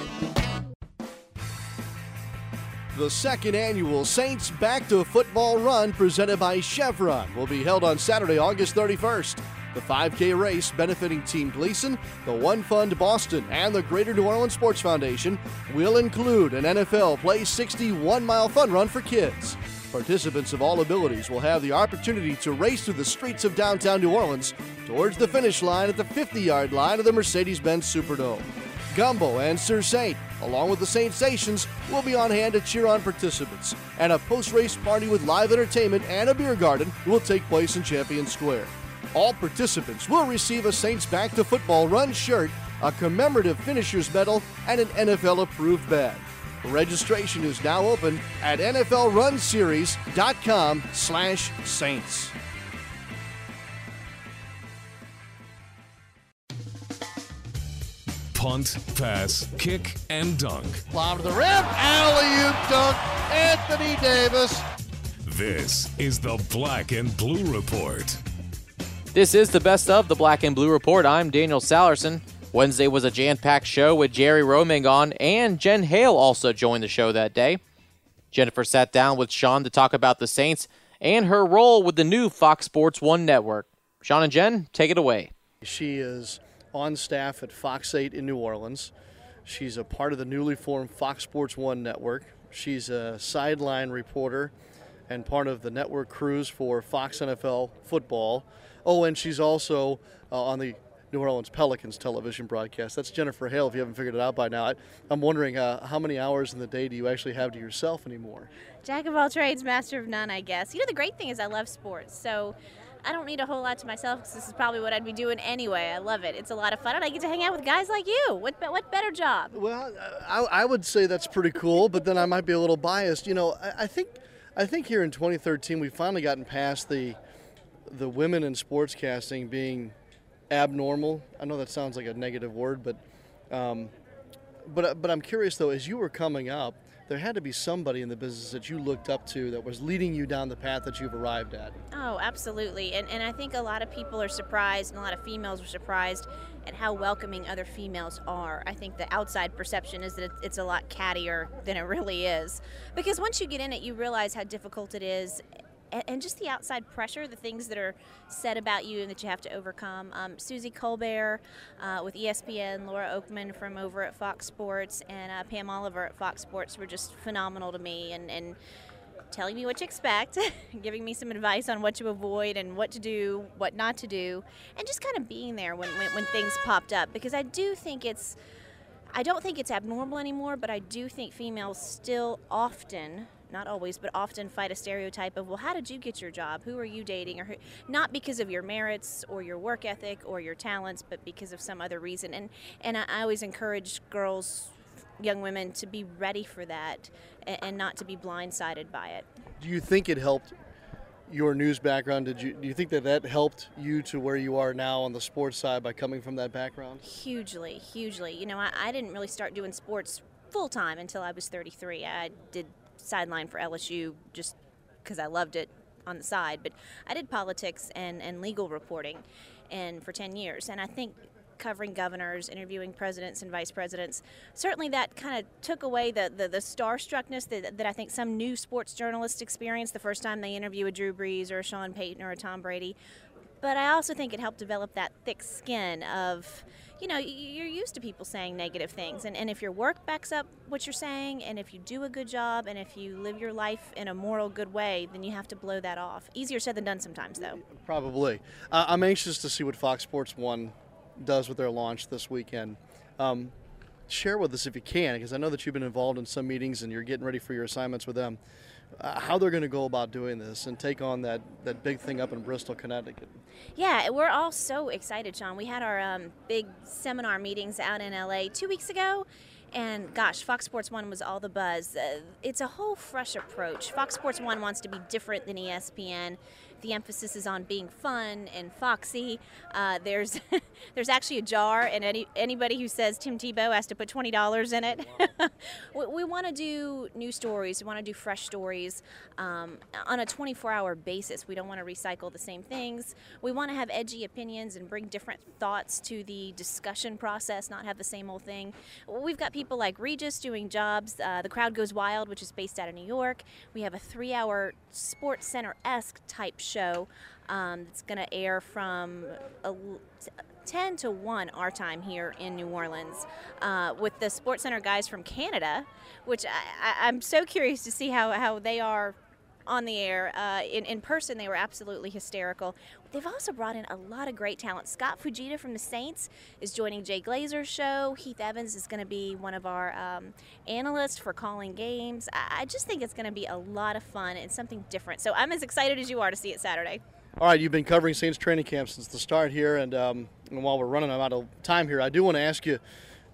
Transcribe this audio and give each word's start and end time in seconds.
The 3.01 3.09
second 3.09 3.55
annual 3.55 4.05
Saints 4.05 4.51
Back 4.51 4.87
to 4.89 5.03
Football 5.03 5.57
Run 5.57 5.91
presented 5.91 6.37
by 6.37 6.59
Chevron 6.59 7.33
will 7.33 7.47
be 7.47 7.63
held 7.63 7.83
on 7.83 7.97
Saturday, 7.97 8.37
August 8.37 8.75
31st. 8.75 9.41
The 9.73 9.81
5K 9.81 10.39
race 10.39 10.69
benefiting 10.69 11.23
Team 11.23 11.49
Gleason, 11.49 11.97
the 12.27 12.31
One 12.31 12.61
Fund 12.61 12.99
Boston, 12.99 13.43
and 13.49 13.73
the 13.73 13.81
Greater 13.81 14.13
New 14.13 14.27
Orleans 14.27 14.53
Sports 14.53 14.81
Foundation 14.81 15.39
will 15.73 15.97
include 15.97 16.53
an 16.53 16.63
NFL 16.63 17.19
Play 17.21 17.43
61 17.43 18.23
mile 18.23 18.47
fun 18.47 18.71
run 18.71 18.87
for 18.87 19.01
kids. 19.01 19.57
Participants 19.91 20.53
of 20.53 20.61
all 20.61 20.81
abilities 20.81 21.27
will 21.27 21.39
have 21.39 21.63
the 21.63 21.71
opportunity 21.71 22.35
to 22.35 22.51
race 22.51 22.85
through 22.85 22.93
the 22.93 23.03
streets 23.03 23.43
of 23.43 23.55
downtown 23.55 24.01
New 24.01 24.11
Orleans 24.11 24.53
towards 24.85 25.17
the 25.17 25.27
finish 25.27 25.63
line 25.63 25.89
at 25.89 25.97
the 25.97 26.05
50 26.05 26.39
yard 26.39 26.71
line 26.71 26.99
of 26.99 27.05
the 27.05 27.11
Mercedes 27.11 27.59
Benz 27.59 27.91
Superdome. 27.91 28.43
Gumbo 28.95 29.39
and 29.39 29.59
Sir 29.59 29.81
Saint, 29.81 30.17
along 30.41 30.69
with 30.69 30.79
the 30.79 30.85
Saintsations, 30.85 31.67
will 31.91 32.01
be 32.01 32.15
on 32.15 32.31
hand 32.31 32.53
to 32.53 32.61
cheer 32.61 32.87
on 32.87 33.01
participants, 33.01 33.75
and 33.99 34.11
a 34.11 34.19
post 34.19 34.53
race 34.53 34.75
party 34.77 35.07
with 35.07 35.25
live 35.25 35.51
entertainment 35.51 36.03
and 36.05 36.29
a 36.29 36.33
beer 36.33 36.55
garden 36.55 36.91
will 37.05 37.19
take 37.19 37.43
place 37.43 37.75
in 37.75 37.83
Champion 37.83 38.25
Square. 38.25 38.65
All 39.13 39.33
participants 39.33 40.07
will 40.07 40.25
receive 40.25 40.65
a 40.65 40.71
Saints 40.71 41.05
Back 41.05 41.35
to 41.35 41.43
Football 41.43 41.87
Run 41.87 42.13
shirt, 42.13 42.49
a 42.81 42.91
commemorative 42.93 43.59
finisher's 43.59 44.11
medal, 44.13 44.41
and 44.67 44.81
an 44.81 44.87
NFL 44.89 45.43
approved 45.43 45.87
bag. 45.89 46.17
Registration 46.65 47.43
is 47.43 47.63
now 47.63 47.83
open 47.85 48.19
at 48.43 48.59
NFLRunSeries.com 48.59 50.83
slash 50.93 51.51
Saints. 51.65 52.29
Punt, 58.41 58.75
pass, 58.95 59.47
kick, 59.59 59.97
and 60.09 60.35
dunk. 60.35 60.65
Lob 60.95 61.17
to 61.17 61.23
the 61.23 61.29
rim, 61.29 61.45
alley 61.45 62.49
oop 62.49 62.55
dunk, 62.71 62.97
Anthony 63.31 63.95
Davis. 64.01 64.59
This 65.37 65.87
is 65.99 66.19
the 66.19 66.43
Black 66.49 66.91
and 66.91 67.15
Blue 67.17 67.45
Report. 67.53 68.17
This 69.13 69.35
is 69.35 69.51
the 69.51 69.59
best 69.59 69.91
of 69.91 70.07
the 70.07 70.15
Black 70.15 70.41
and 70.41 70.55
Blue 70.55 70.71
Report. 70.71 71.05
I'm 71.05 71.29
Daniel 71.29 71.59
Salerson. 71.59 72.19
Wednesday 72.51 72.87
was 72.87 73.03
a 73.03 73.11
jam 73.11 73.37
packed 73.37 73.67
show 73.67 73.93
with 73.93 74.11
Jerry 74.11 74.41
Romig 74.41 74.89
on, 74.89 75.13
and 75.19 75.59
Jen 75.59 75.83
Hale 75.83 76.15
also 76.15 76.51
joined 76.51 76.83
the 76.83 76.87
show 76.87 77.11
that 77.11 77.35
day. 77.35 77.59
Jennifer 78.31 78.63
sat 78.63 78.91
down 78.91 79.17
with 79.17 79.29
Sean 79.29 79.63
to 79.65 79.69
talk 79.69 79.93
about 79.93 80.17
the 80.17 80.25
Saints 80.25 80.67
and 80.99 81.27
her 81.27 81.45
role 81.45 81.83
with 81.83 81.95
the 81.95 82.03
new 82.03 82.27
Fox 82.27 82.65
Sports 82.65 83.03
1 83.03 83.23
network. 83.23 83.67
Sean 84.01 84.23
and 84.23 84.31
Jen, 84.31 84.67
take 84.73 84.89
it 84.89 84.97
away. 84.97 85.29
She 85.61 85.97
is 85.97 86.39
on 86.73 86.95
staff 86.95 87.43
at 87.43 87.51
Fox 87.51 87.93
8 87.93 88.13
in 88.13 88.25
New 88.25 88.37
Orleans. 88.37 88.91
She's 89.43 89.77
a 89.77 89.83
part 89.83 90.13
of 90.13 90.19
the 90.19 90.25
newly 90.25 90.55
formed 90.55 90.91
Fox 90.91 91.23
Sports 91.23 91.57
1 91.57 91.81
network. 91.81 92.23
She's 92.51 92.89
a 92.89 93.17
sideline 93.17 93.89
reporter 93.89 94.51
and 95.09 95.25
part 95.25 95.47
of 95.47 95.61
the 95.61 95.71
network 95.71 96.09
crews 96.09 96.47
for 96.47 96.81
Fox 96.81 97.19
NFL 97.19 97.71
football. 97.83 98.45
Oh, 98.85 99.03
and 99.03 99.17
she's 99.17 99.39
also 99.39 99.99
uh, 100.31 100.43
on 100.43 100.59
the 100.59 100.75
New 101.11 101.19
Orleans 101.19 101.49
Pelicans 101.49 101.97
television 101.97 102.45
broadcast. 102.45 102.95
That's 102.95 103.11
Jennifer 103.11 103.49
Hale, 103.49 103.67
if 103.67 103.73
you 103.73 103.81
haven't 103.81 103.95
figured 103.95 104.15
it 104.15 104.21
out 104.21 104.35
by 104.35 104.47
now. 104.47 104.67
I, 104.67 104.73
am 105.09 105.19
wondering 105.19 105.57
uh, 105.57 105.85
how 105.85 105.99
many 105.99 106.17
hours 106.17 106.53
in 106.53 106.59
the 106.59 106.67
day 106.67 106.87
do 106.87 106.95
you 106.95 107.09
actually 107.09 107.33
have 107.33 107.51
to 107.51 107.59
yourself 107.59 108.07
anymore? 108.07 108.49
Jack 108.83 109.05
of 109.05 109.15
all 109.15 109.29
trades, 109.29 109.63
master 109.63 109.99
of 109.99 110.07
none, 110.07 110.29
I 110.29 110.39
guess. 110.39 110.73
You 110.73 110.79
know, 110.79 110.85
the 110.87 110.93
great 110.93 111.17
thing 111.17 111.27
is 111.27 111.39
I 111.39 111.47
love 111.47 111.67
sports, 111.67 112.17
so 112.17 112.55
I 113.03 113.11
don't 113.11 113.25
need 113.25 113.39
a 113.39 113.45
whole 113.45 113.61
lot 113.61 113.77
to 113.79 113.87
myself 113.87 114.19
because 114.19 114.33
this 114.33 114.47
is 114.47 114.53
probably 114.53 114.79
what 114.79 114.93
I'd 114.93 115.05
be 115.05 115.13
doing 115.13 115.39
anyway. 115.39 115.91
I 115.95 115.97
love 115.97 116.23
it. 116.23 116.35
It's 116.35 116.51
a 116.51 116.55
lot 116.55 116.73
of 116.73 116.79
fun, 116.81 116.95
and 116.95 117.03
I 117.03 117.09
get 117.09 117.21
to 117.21 117.27
hang 117.27 117.43
out 117.43 117.53
with 117.55 117.65
guys 117.65 117.89
like 117.89 118.07
you. 118.07 118.35
What, 118.35 118.55
what 118.59 118.91
better 118.91 119.11
job? 119.11 119.51
Well, 119.53 119.93
I, 120.27 120.45
I 120.51 120.65
would 120.65 120.85
say 120.85 121.07
that's 121.07 121.27
pretty 121.27 121.51
cool, 121.51 121.89
but 121.89 122.05
then 122.05 122.17
I 122.17 122.25
might 122.25 122.45
be 122.45 122.53
a 122.53 122.59
little 122.59 122.77
biased. 122.77 123.27
You 123.27 123.33
know, 123.33 123.55
I, 123.61 123.83
I 123.83 123.87
think 123.87 124.09
I 124.55 124.65
think 124.65 124.87
here 124.87 125.03
in 125.03 125.11
2013 125.11 125.79
we've 125.79 125.93
finally 125.93 126.21
gotten 126.21 126.45
past 126.45 126.89
the 126.89 127.15
the 127.97 128.07
women 128.07 128.43
in 128.43 128.53
sportscasting 128.53 129.49
being 129.49 129.91
abnormal. 130.49 131.21
I 131.39 131.45
know 131.45 131.57
that 131.57 131.69
sounds 131.69 131.95
like 131.95 132.05
a 132.05 132.13
negative 132.13 132.53
word, 132.53 132.83
but 132.83 132.97
um, 133.51 133.89
but 134.67 135.01
but 135.01 135.09
I'm 135.09 135.21
curious 135.21 135.57
though. 135.57 135.69
As 135.69 135.87
you 135.87 135.97
were 135.97 136.09
coming 136.09 136.49
up, 136.49 136.75
there 137.07 137.17
had 137.17 137.35
to 137.35 137.41
be 137.41 137.51
somebody 137.51 138.01
in 138.01 138.09
the 138.09 138.15
business 138.15 138.51
that 138.51 138.69
you 138.69 138.79
looked 138.79 139.09
up 139.09 139.25
to 139.27 139.51
that 139.51 139.63
was 139.63 139.81
leading 139.81 140.13
you 140.13 140.25
down 140.25 140.47
the 140.47 140.55
path 140.55 140.83
that 140.85 140.99
you've 140.99 141.13
arrived 141.13 141.53
at. 141.53 141.73
Oh, 141.93 142.19
absolutely. 142.21 142.93
And 142.93 143.09
and 143.09 143.21
I 143.21 143.31
think 143.31 143.53
a 143.53 143.61
lot 143.61 143.81
of 143.81 143.91
people 143.91 144.21
are 144.21 144.29
surprised, 144.29 144.91
and 144.91 144.99
a 144.99 145.01
lot 145.01 145.13
of 145.13 145.23
females 145.23 145.61
are 145.61 145.67
surprised 145.67 146.27
at 146.67 146.73
how 146.73 146.93
welcoming 146.93 147.47
other 147.47 147.65
females 147.65 148.21
are. 148.27 148.63
I 148.65 148.73
think 148.73 148.97
the 148.97 149.11
outside 149.13 149.55
perception 149.55 150.03
is 150.03 150.15
that 150.15 150.31
it's 150.43 150.57
a 150.57 150.63
lot 150.63 150.89
cattier 150.89 151.47
than 151.65 151.75
it 151.75 151.81
really 151.81 152.25
is, 152.25 152.61
because 152.95 153.19
once 153.19 153.41
you 153.41 153.47
get 153.47 153.61
in 153.61 153.73
it, 153.73 153.81
you 153.81 153.93
realize 153.93 154.33
how 154.33 154.43
difficult 154.43 154.95
it 154.95 155.03
is 155.03 155.41
and, 155.91 156.21
just 156.21 156.39
the 156.39 156.47
outside 156.47 156.87
pressure, 156.93 157.27
the 157.27 157.35
things 157.35 157.67
that 157.67 157.77
are 157.77 157.95
said 158.27 158.57
about 158.57 158.85
you 158.85 159.01
and 159.01 159.09
that 159.09 159.21
you 159.23 159.29
have 159.29 159.41
to 159.41 159.53
overcome. 159.53 160.09
Um, 160.13 160.37
Suzy 160.37 160.71
Kolber 160.71 161.39
uh, 161.81 162.01
with 162.03 162.15
ESPN, 162.15 162.85
Laura 162.85 163.21
Okmin 163.21 163.55
from 163.55 163.77
over 163.77 164.03
at 164.03 164.15
Fox 164.15 164.45
Sports, 164.45 165.01
and 165.09 165.31
uh, 165.31 165.43
Pam 165.49 165.69
Oliver 165.69 166.05
at 166.05 166.15
Fox 166.15 166.41
Sports 166.41 166.77
were 166.77 166.85
just 166.85 167.13
phenomenal 167.15 167.71
to 167.71 167.79
me 167.79 168.13
and, 168.13 168.29
and 168.29 168.55
telling 169.31 169.55
me 169.55 169.65
what 169.65 169.77
to 169.77 169.83
expect, 169.83 170.37
giving 170.81 171.03
me 171.03 171.13
some 171.13 171.31
advice 171.31 171.69
on 171.69 171.81
what 171.81 171.95
to 171.95 172.09
avoid 172.09 172.57
and 172.57 172.75
what 172.75 172.91
to 172.91 172.99
do, 172.99 173.45
what 173.57 173.75
not 173.75 173.97
to 173.97 174.07
do, 174.07 174.43
and 174.77 174.85
just 174.85 175.01
kind 175.01 175.17
of 175.17 175.27
being 175.27 175.55
there 175.55 175.75
when, 175.75 175.89
when, 175.97 176.07
when 176.13 176.25
things 176.25 176.53
popped 176.65 176.93
up 176.93 177.11
because 177.13 177.33
I 177.33 177.41
do 177.43 177.75
think 177.75 178.05
it's. 178.05 178.35
I 179.13 179.23
don't 179.23 179.43
think 179.43 179.59
it's 179.59 179.71
abnormal 179.71 180.19
anymore, 180.19 180.55
but 180.55 180.69
I 180.69 180.79
do 180.79 181.09
think 181.09 181.33
females 181.33 181.77
still 181.77 182.39
often 182.49 183.27
not 183.51 183.67
always, 183.67 183.97
but 183.97 184.09
often 184.13 184.49
fight 184.49 184.71
a 184.71 184.75
stereotype 184.75 185.37
of, 185.37 185.47
well, 185.47 185.57
how 185.57 185.73
did 185.73 185.89
you 185.89 185.97
get 185.97 186.21
your 186.21 186.31
job? 186.31 186.61
Who 186.63 186.77
are 186.77 186.85
you 186.85 187.03
dating? 187.03 187.39
Or 187.39 187.45
who, 187.45 187.55
not 187.87 188.11
because 188.11 188.39
of 188.39 188.49
your 188.49 188.61
merits 188.61 189.25
or 189.27 189.41
your 189.41 189.57
work 189.57 189.85
ethic 189.85 190.19
or 190.25 190.39
your 190.39 190.55
talents, 190.55 191.03
but 191.07 191.23
because 191.25 191.53
of 191.53 191.61
some 191.61 191.81
other 191.81 191.99
reason. 191.99 192.33
And 192.33 192.49
and 192.81 192.97
I, 192.97 193.21
always 193.21 193.43
encourage 193.43 194.01
girls, 194.09 194.69
young 195.21 195.41
women, 195.41 195.71
to 195.73 195.85
be 195.85 196.03
ready 196.03 196.43
for 196.43 196.65
that 196.65 197.09
and, 197.45 197.57
and 197.61 197.77
not 197.77 197.97
to 197.97 198.05
be 198.05 198.15
blindsided 198.15 198.91
by 198.91 199.09
it. 199.09 199.25
Do 199.61 199.69
you 199.69 199.79
think 199.79 200.09
it 200.09 200.17
helped 200.17 200.53
your 201.31 201.55
news 201.55 201.79
background 201.79 202.25
did 202.25 202.41
you 202.41 202.53
do 202.53 202.67
you 202.67 202.73
think 202.73 202.89
that 202.89 203.05
that 203.05 203.23
helped 203.25 203.69
you 203.77 204.01
to 204.01 204.19
where 204.19 204.35
you 204.35 204.57
are 204.57 204.73
now 204.73 204.99
on 205.01 205.13
the 205.13 205.21
sports 205.21 205.57
side 205.57 205.81
by 205.81 205.93
coming 205.93 206.21
from 206.21 206.35
that 206.35 206.51
background 206.51 206.99
hugely 206.99 207.75
hugely 207.75 208.33
you 208.33 208.45
know 208.45 208.57
i, 208.57 208.69
I 208.75 208.91
didn't 208.91 209.13
really 209.13 209.29
start 209.29 209.53
doing 209.53 209.71
sports 209.71 210.21
full 210.49 210.67
time 210.67 210.99
until 210.99 211.21
i 211.21 211.31
was 211.31 211.47
33 211.47 212.05
i 212.05 212.29
did 212.51 212.65
sideline 213.07 213.47
for 213.47 213.59
LSU 213.59 214.13
just 214.33 214.55
because 215.03 215.19
I 215.19 215.27
loved 215.27 215.55
it 215.55 215.69
on 216.07 216.17
the 216.17 216.23
side. 216.23 216.59
But 216.63 216.73
I 217.07 217.13
did 217.13 217.29
politics 217.29 217.91
and, 217.95 218.21
and 218.21 218.41
legal 218.41 218.69
reporting 218.69 219.17
and 219.69 220.03
for 220.03 220.11
10 220.11 220.35
years. 220.35 220.69
And 220.69 220.79
I 220.79 220.85
think 220.85 221.13
covering 221.57 221.93
governors, 221.93 222.49
interviewing 222.49 222.91
presidents 222.91 223.43
and 223.43 223.51
vice 223.51 223.71
presidents, 223.71 224.23
certainly 224.55 224.89
that 224.89 225.15
kind 225.15 225.37
of 225.39 225.61
took 225.61 225.83
away 225.83 226.11
the, 226.11 226.31
the, 226.35 226.47
the 226.47 226.57
starstruckness 226.57 227.47
that, 227.49 227.77
that 227.77 227.85
I 227.85 227.93
think 227.93 228.09
some 228.09 228.35
new 228.35 228.55
sports 228.55 228.93
journalists 228.93 229.41
experience 229.41 229.91
the 229.91 229.99
first 229.99 230.23
time 230.23 230.41
they 230.41 230.55
interview 230.55 230.87
a 230.87 230.91
Drew 230.91 231.13
Brees 231.13 231.51
or 231.51 231.59
a 231.59 231.63
Sean 231.63 231.93
Payton 231.93 232.21
or 232.21 232.31
a 232.31 232.35
Tom 232.35 232.61
Brady. 232.61 232.95
But 233.61 233.77
I 233.77 233.91
also 233.91 234.15
think 234.15 234.33
it 234.33 234.39
helped 234.39 234.57
develop 234.57 234.95
that 234.95 235.11
thick 235.23 235.43
skin 235.43 236.01
of, 236.03 236.63
you 237.01 237.07
know, 237.07 237.17
you're 237.17 237.65
used 237.65 237.95
to 237.95 237.99
people 237.99 238.23
saying 238.23 238.55
negative 238.55 238.91
things. 238.91 239.25
And, 239.25 239.35
and 239.35 239.49
if 239.49 239.59
your 239.59 239.71
work 239.71 240.05
backs 240.05 240.31
up 240.31 240.45
what 240.69 240.85
you're 240.85 240.93
saying, 240.93 241.43
and 241.43 241.57
if 241.57 241.73
you 241.73 241.79
do 241.79 242.03
a 242.03 242.09
good 242.09 242.27
job, 242.27 242.67
and 242.67 242.77
if 242.77 242.95
you 242.95 243.17
live 243.17 243.39
your 243.39 243.51
life 243.51 243.91
in 243.97 244.07
a 244.07 244.13
moral, 244.13 244.49
good 244.49 244.71
way, 244.71 245.09
then 245.11 245.23
you 245.23 245.31
have 245.31 245.47
to 245.47 245.55
blow 245.55 245.79
that 245.79 245.97
off. 245.97 246.29
Easier 246.35 246.59
said 246.59 246.75
than 246.75 246.83
done 246.83 246.99
sometimes, 246.99 247.39
though. 247.39 247.59
Probably. 247.87 248.39
Uh, 248.71 248.85
I'm 248.87 249.01
anxious 249.01 249.39
to 249.39 249.49
see 249.49 249.63
what 249.63 249.75
Fox 249.75 250.03
Sports 250.03 250.37
1 250.37 250.71
does 251.25 251.49
with 251.49 251.57
their 251.57 251.71
launch 251.71 252.07
this 252.07 252.29
weekend. 252.29 252.77
Um, 253.17 253.51
share 254.07 254.37
with 254.37 254.53
us 254.53 254.67
if 254.67 254.75
you 254.75 254.81
can, 254.81 255.15
because 255.15 255.33
I 255.33 255.37
know 255.37 255.49
that 255.49 255.65
you've 255.65 255.73
been 255.73 255.81
involved 255.81 256.19
in 256.19 256.27
some 256.27 256.45
meetings 256.47 256.83
and 256.83 256.91
you're 256.91 257.01
getting 257.01 257.25
ready 257.25 257.39
for 257.39 257.53
your 257.53 257.63
assignments 257.63 258.05
with 258.05 258.15
them. 258.15 258.37
Uh, 258.99 259.19
how 259.19 259.37
they're 259.37 259.49
going 259.49 259.61
to 259.63 259.69
go 259.69 259.85
about 259.85 260.11
doing 260.11 260.37
this 260.37 260.67
and 260.67 260.77
take 260.77 261.01
on 261.01 261.21
that, 261.23 261.41
that 261.63 261.81
big 261.83 261.99
thing 261.99 262.21
up 262.21 262.31
in 262.31 262.41
Bristol, 262.41 262.75
Connecticut. 262.75 263.27
Yeah, 263.75 264.09
we're 264.09 264.29
all 264.29 264.51
so 264.51 264.89
excited, 264.89 265.35
Sean. 265.35 265.55
We 265.55 265.65
had 265.65 265.81
our 265.81 265.99
um, 265.99 266.31
big 266.47 266.67
seminar 266.83 267.39
meetings 267.39 267.79
out 267.79 268.01
in 268.01 268.13
LA 268.13 268.43
two 268.53 268.67
weeks 268.67 268.89
ago, 268.89 269.25
and 269.73 270.13
gosh, 270.13 270.43
Fox 270.43 270.65
Sports 270.65 270.91
1 270.91 271.09
was 271.09 271.21
all 271.21 271.39
the 271.39 271.49
buzz. 271.49 271.95
Uh, 271.95 272.19
it's 272.43 272.61
a 272.61 272.67
whole 272.67 272.95
fresh 272.95 273.35
approach. 273.35 273.91
Fox 273.91 274.15
Sports 274.15 274.39
1 274.41 274.61
wants 274.61 274.81
to 274.81 274.89
be 274.89 274.99
different 275.09 275.45
than 275.45 275.57
ESPN 275.57 276.37
the 276.81 276.93
emphasis 276.93 277.35
is 277.35 277.47
on 277.47 277.63
being 277.63 277.87
fun 277.87 278.47
and 278.55 278.71
foxy. 278.73 279.39
Uh, 279.73 279.99
there's 280.03 280.39
there's 280.95 281.09
actually 281.09 281.37
a 281.37 281.41
jar, 281.43 281.81
and 281.81 282.03
any 282.03 282.27
anybody 282.35 282.79
who 282.79 282.87
says 282.87 283.17
Tim 283.17 283.37
Tebow 283.37 283.73
has 283.73 283.87
to 283.87 283.95
put 283.95 284.07
twenty 284.07 284.31
dollars 284.31 284.73
in 284.73 284.83
it. 284.83 285.05
we, 285.95 286.05
we 286.07 286.23
want 286.23 286.47
to 286.47 286.53
do 286.53 287.09
new 287.15 287.31
stories. 287.31 287.81
We 287.81 287.87
want 287.87 287.99
to 287.99 288.03
do 288.03 288.13
fresh 288.13 288.45
stories 288.45 289.03
um, 289.37 289.77
on 290.05 290.19
a 290.19 290.25
24-hour 290.25 290.95
basis. 290.95 291.47
We 291.47 291.55
don't 291.55 291.67
want 291.67 291.79
to 291.79 291.85
recycle 291.85 292.31
the 292.31 292.39
same 292.39 292.63
things. 292.63 293.15
We 293.41 293.51
want 293.51 293.71
to 293.71 293.75
have 293.75 293.89
edgy 293.91 294.23
opinions 294.23 294.75
and 294.75 294.89
bring 294.89 295.07
different 295.07 295.39
thoughts 295.59 295.99
to 296.01 296.23
the 296.23 296.53
discussion 296.55 297.17
process, 297.17 297.69
not 297.69 297.85
have 297.85 297.97
the 297.97 298.03
same 298.03 298.29
old 298.29 298.43
thing. 298.43 298.73
We've 299.07 299.37
got 299.37 299.53
people 299.53 299.77
like 299.77 299.99
Regis 299.99 300.39
doing 300.39 300.69
jobs. 300.69 301.19
Uh, 301.19 301.41
the 301.41 301.49
Crowd 301.49 301.73
Goes 301.73 301.93
Wild, 301.93 302.29
which 302.29 302.41
is 302.41 302.51
based 302.51 302.79
out 302.79 302.89
of 302.89 302.95
New 302.95 303.05
York. 303.05 303.43
We 303.73 303.81
have 303.81 303.93
a 303.93 303.99
three-hour 303.99 304.73
Sports 304.91 305.47
Center 305.47 305.75
esque 305.83 306.21
type 306.27 306.59
show 306.59 306.70
um, 307.49 307.85
that's 307.85 308.01
going 308.01 308.17
to 308.17 308.33
air 308.33 308.61
from 308.61 309.25
a, 309.63 309.73
10 310.65 310.95
to 310.97 311.11
1 311.11 311.49
our 311.49 311.71
time 311.71 312.01
here 312.01 312.35
in 312.39 312.55
New 312.55 312.67
Orleans 312.67 313.25
uh, 313.61 313.93
with 313.99 314.17
the 314.19 314.29
Sports 314.29 314.63
Center 314.63 314.79
guys 314.79 315.07
from 315.07 315.23
Canada, 315.23 315.85
which 316.25 316.45
I, 316.45 317.07
am 317.07 317.21
so 317.21 317.45
curious 317.45 317.83
to 317.83 317.91
see 317.91 318.09
how, 318.09 318.31
how 318.31 318.59
they 318.59 318.79
are 318.79 319.15
on 319.67 319.85
the 319.85 319.97
air. 319.97 320.31
Uh, 320.35 320.61
in, 320.63 320.85
in 320.85 321.01
person, 321.01 321.37
they 321.37 321.47
were 321.47 321.55
absolutely 321.55 322.09
hysterical. 322.09 322.75
They've 323.11 323.27
also 323.27 323.51
brought 323.51 323.75
in 323.75 323.85
a 323.89 323.97
lot 323.97 324.29
of 324.29 324.37
great 324.37 324.57
talent. 324.57 324.87
Scott 324.87 325.19
Fujita 325.21 325.59
from 325.59 325.73
the 325.73 325.79
Saints 325.79 326.29
is 326.61 326.71
joining 326.71 327.03
Jay 327.03 327.21
Glazer's 327.21 327.67
show. 327.67 328.15
Heath 328.17 328.39
Evans 328.39 328.73
is 328.73 328.87
going 328.87 329.01
to 329.01 329.05
be 329.05 329.35
one 329.35 329.53
of 329.53 329.65
our 329.65 329.93
um, 329.97 330.33
analysts 330.65 331.17
for 331.17 331.33
calling 331.33 331.73
games. 331.73 332.29
I, 332.31 332.61
I 332.61 332.65
just 332.65 332.87
think 332.87 333.01
it's 333.01 333.13
going 333.13 333.25
to 333.25 333.31
be 333.31 333.47
a 333.47 333.57
lot 333.57 333.97
of 333.97 334.03
fun 334.03 334.37
and 334.37 334.49
something 334.49 334.85
different. 334.89 335.19
So 335.19 335.33
I'm 335.35 335.51
as 335.51 335.61
excited 335.61 335.99
as 335.99 336.09
you 336.09 336.21
are 336.21 336.31
to 336.31 336.37
see 336.37 336.53
it 336.53 336.61
Saturday. 336.61 337.01
All 337.37 337.47
right, 337.47 337.59
you've 337.59 337.71
been 337.71 337.83
covering 337.83 338.13
Saints 338.13 338.37
training 338.37 338.65
camp 338.65 338.87
since 338.87 339.07
the 339.07 339.19
start 339.19 339.51
here, 339.51 339.77
and, 339.77 339.93
um, 339.93 340.29
and 340.49 340.63
while 340.63 340.77
we're 340.77 340.85
running 340.85 341.11
out 341.11 341.33
of 341.33 341.47
time 341.63 341.87
here, 341.87 342.01
I 342.01 342.09
do 342.09 342.23
want 342.23 342.35
to 342.35 342.41
ask 342.41 342.65
you 342.65 342.79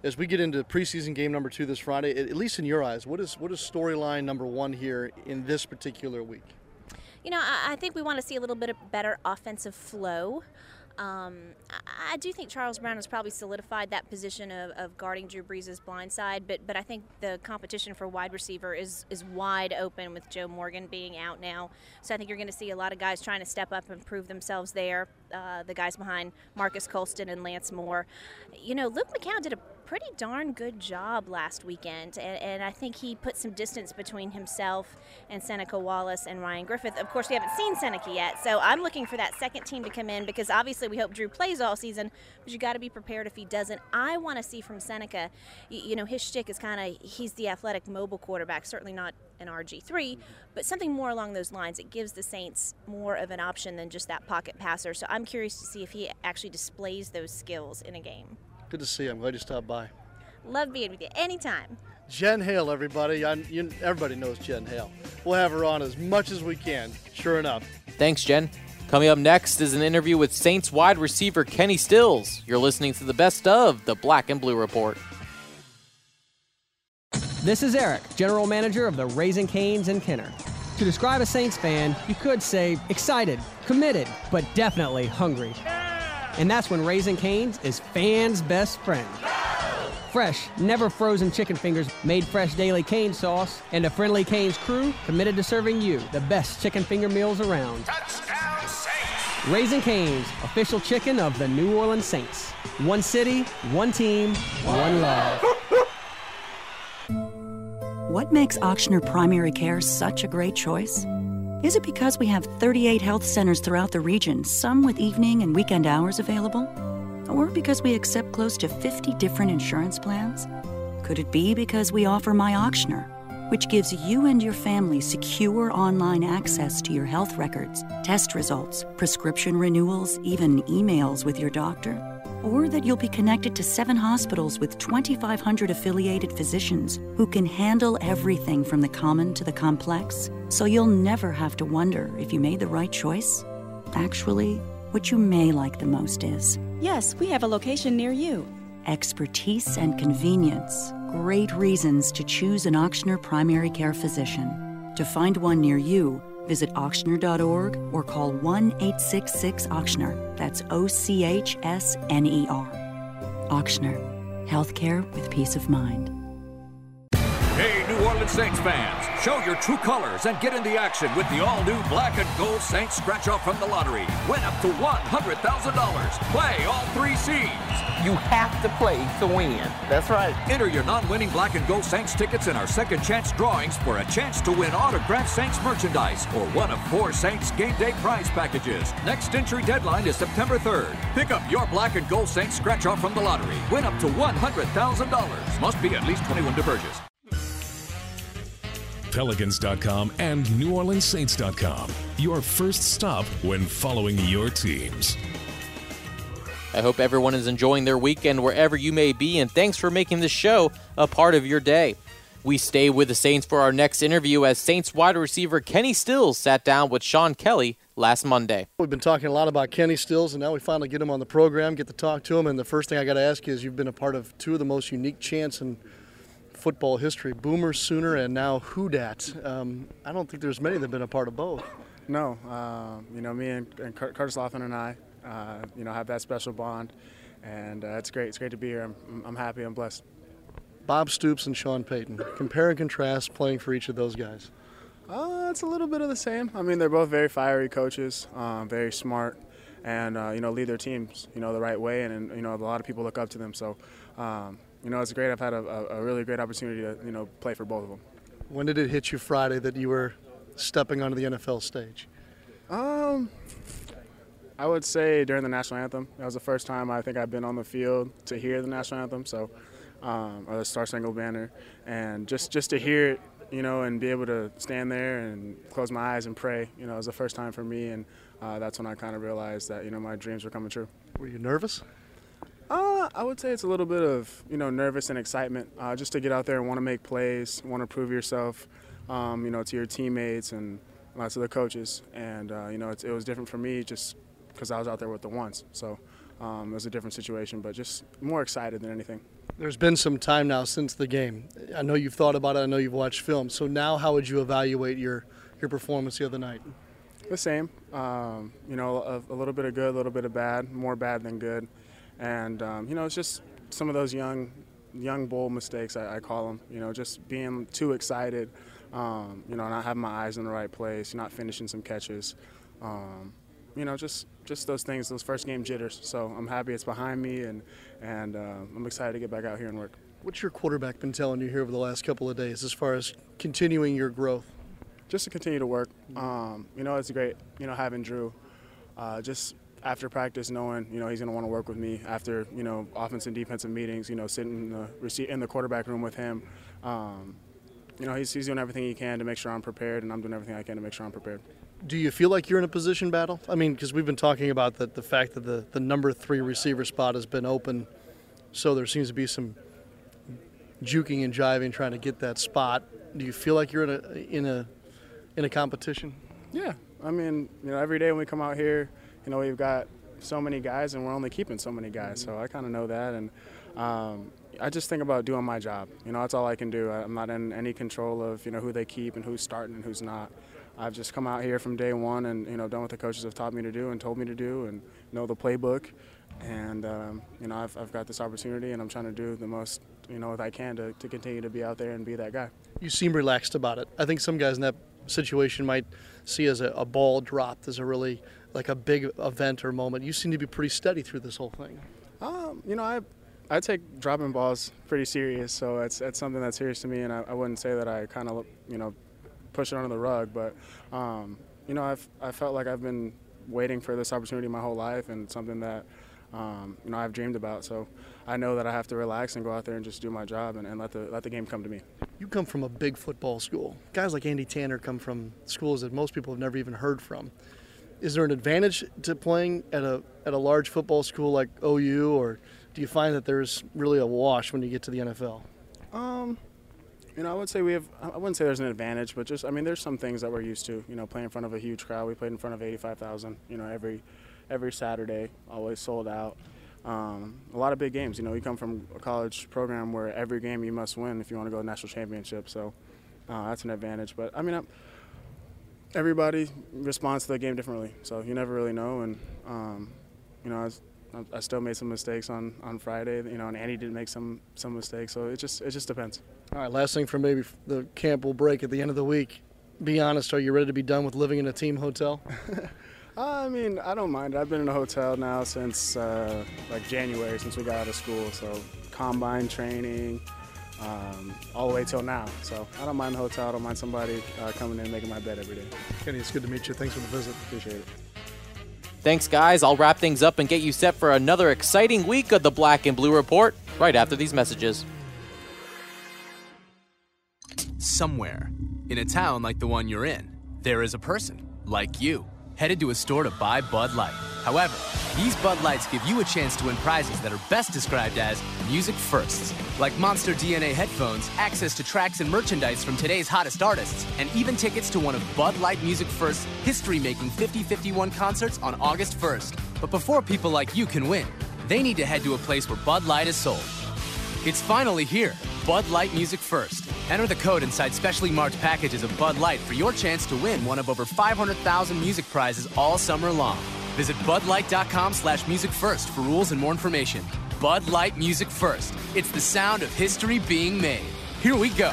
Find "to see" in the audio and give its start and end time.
8.22-8.38, 22.48-22.72, 44.36-44.60, 55.60-55.82, 58.82-59.06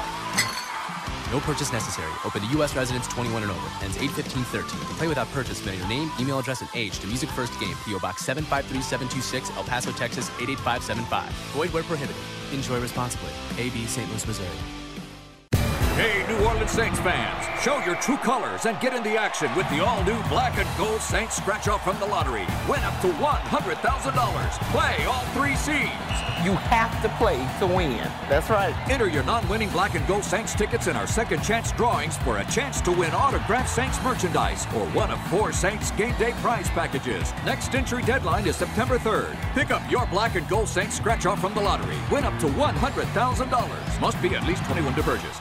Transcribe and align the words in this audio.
No 1.32 1.40
purchase 1.40 1.72
necessary. 1.72 2.12
Open 2.26 2.42
to 2.42 2.46
U.S. 2.58 2.76
residents 2.76 3.08
21 3.08 3.42
and 3.42 3.50
over. 3.50 3.66
Ends 3.82 3.96
8-15-13. 3.96 4.64
Play 4.98 5.08
without 5.08 5.26
purchase. 5.32 5.64
Mail 5.64 5.76
your 5.76 5.88
name, 5.88 6.10
email 6.20 6.38
address, 6.38 6.60
and 6.60 6.68
age 6.74 6.98
to 6.98 7.06
Music 7.06 7.30
First 7.30 7.58
Game. 7.58 7.74
P.O. 7.86 7.98
Box 8.00 8.22
753726, 8.26 9.56
El 9.56 9.64
Paso, 9.64 9.90
Texas 9.92 10.28
88575. 10.38 11.32
Void 11.54 11.70
where 11.72 11.82
prohibited. 11.84 12.22
Enjoy 12.52 12.78
responsibly. 12.80 13.30
A.B. 13.56 13.86
St. 13.86 14.06
Louis, 14.10 14.26
Missouri. 14.26 14.83
Hey, 15.94 16.26
New 16.26 16.44
Orleans 16.44 16.72
Saints 16.72 16.98
fans, 16.98 17.62
show 17.62 17.78
your 17.84 17.94
true 17.94 18.16
colors 18.16 18.66
and 18.66 18.80
get 18.80 18.94
in 18.94 19.04
the 19.04 19.16
action 19.16 19.48
with 19.54 19.70
the 19.70 19.78
all-new 19.78 20.20
black 20.24 20.58
and 20.58 20.68
gold 20.76 21.00
Saints 21.00 21.36
scratch 21.36 21.68
off 21.68 21.84
from 21.84 21.96
the 22.00 22.06
lottery. 22.06 22.46
Win 22.68 22.80
up 22.80 23.00
to 23.02 23.06
$100,000. 23.10 24.72
Play 24.72 25.04
all 25.04 25.24
three 25.26 25.54
seeds. 25.54 26.16
You 26.44 26.54
have 26.66 27.00
to 27.02 27.08
play 27.10 27.36
to 27.60 27.72
win. 27.72 28.10
That's 28.28 28.50
right. 28.50 28.74
Enter 28.90 29.06
your 29.06 29.22
non-winning 29.22 29.70
black 29.70 29.94
and 29.94 30.04
gold 30.08 30.24
Saints 30.24 30.52
tickets 30.52 30.88
in 30.88 30.96
our 30.96 31.06
second 31.06 31.44
chance 31.44 31.70
drawings 31.70 32.16
for 32.18 32.38
a 32.38 32.44
chance 32.46 32.80
to 32.80 32.90
win 32.90 33.12
autographed 33.12 33.70
Saints 33.70 34.02
merchandise 34.02 34.66
or 34.74 34.86
one 34.86 35.12
of 35.12 35.20
four 35.28 35.52
Saints 35.52 35.92
game 35.92 36.16
day 36.18 36.32
prize 36.42 36.68
packages. 36.70 37.32
Next 37.46 37.72
entry 37.72 38.02
deadline 38.02 38.48
is 38.48 38.56
September 38.56 38.98
3rd. 38.98 39.36
Pick 39.54 39.70
up 39.70 39.88
your 39.88 40.06
black 40.06 40.34
and 40.34 40.48
gold 40.48 40.66
Saints 40.66 40.96
scratch 40.96 41.24
off 41.24 41.40
from 41.40 41.54
the 41.54 41.60
lottery. 41.60 41.98
Win 42.10 42.24
up 42.24 42.36
to 42.40 42.46
$100,000. 42.46 44.00
Must 44.00 44.20
be 44.20 44.34
at 44.34 44.44
least 44.44 44.64
21 44.64 44.92
to 44.96 45.02
purchase. 45.04 45.40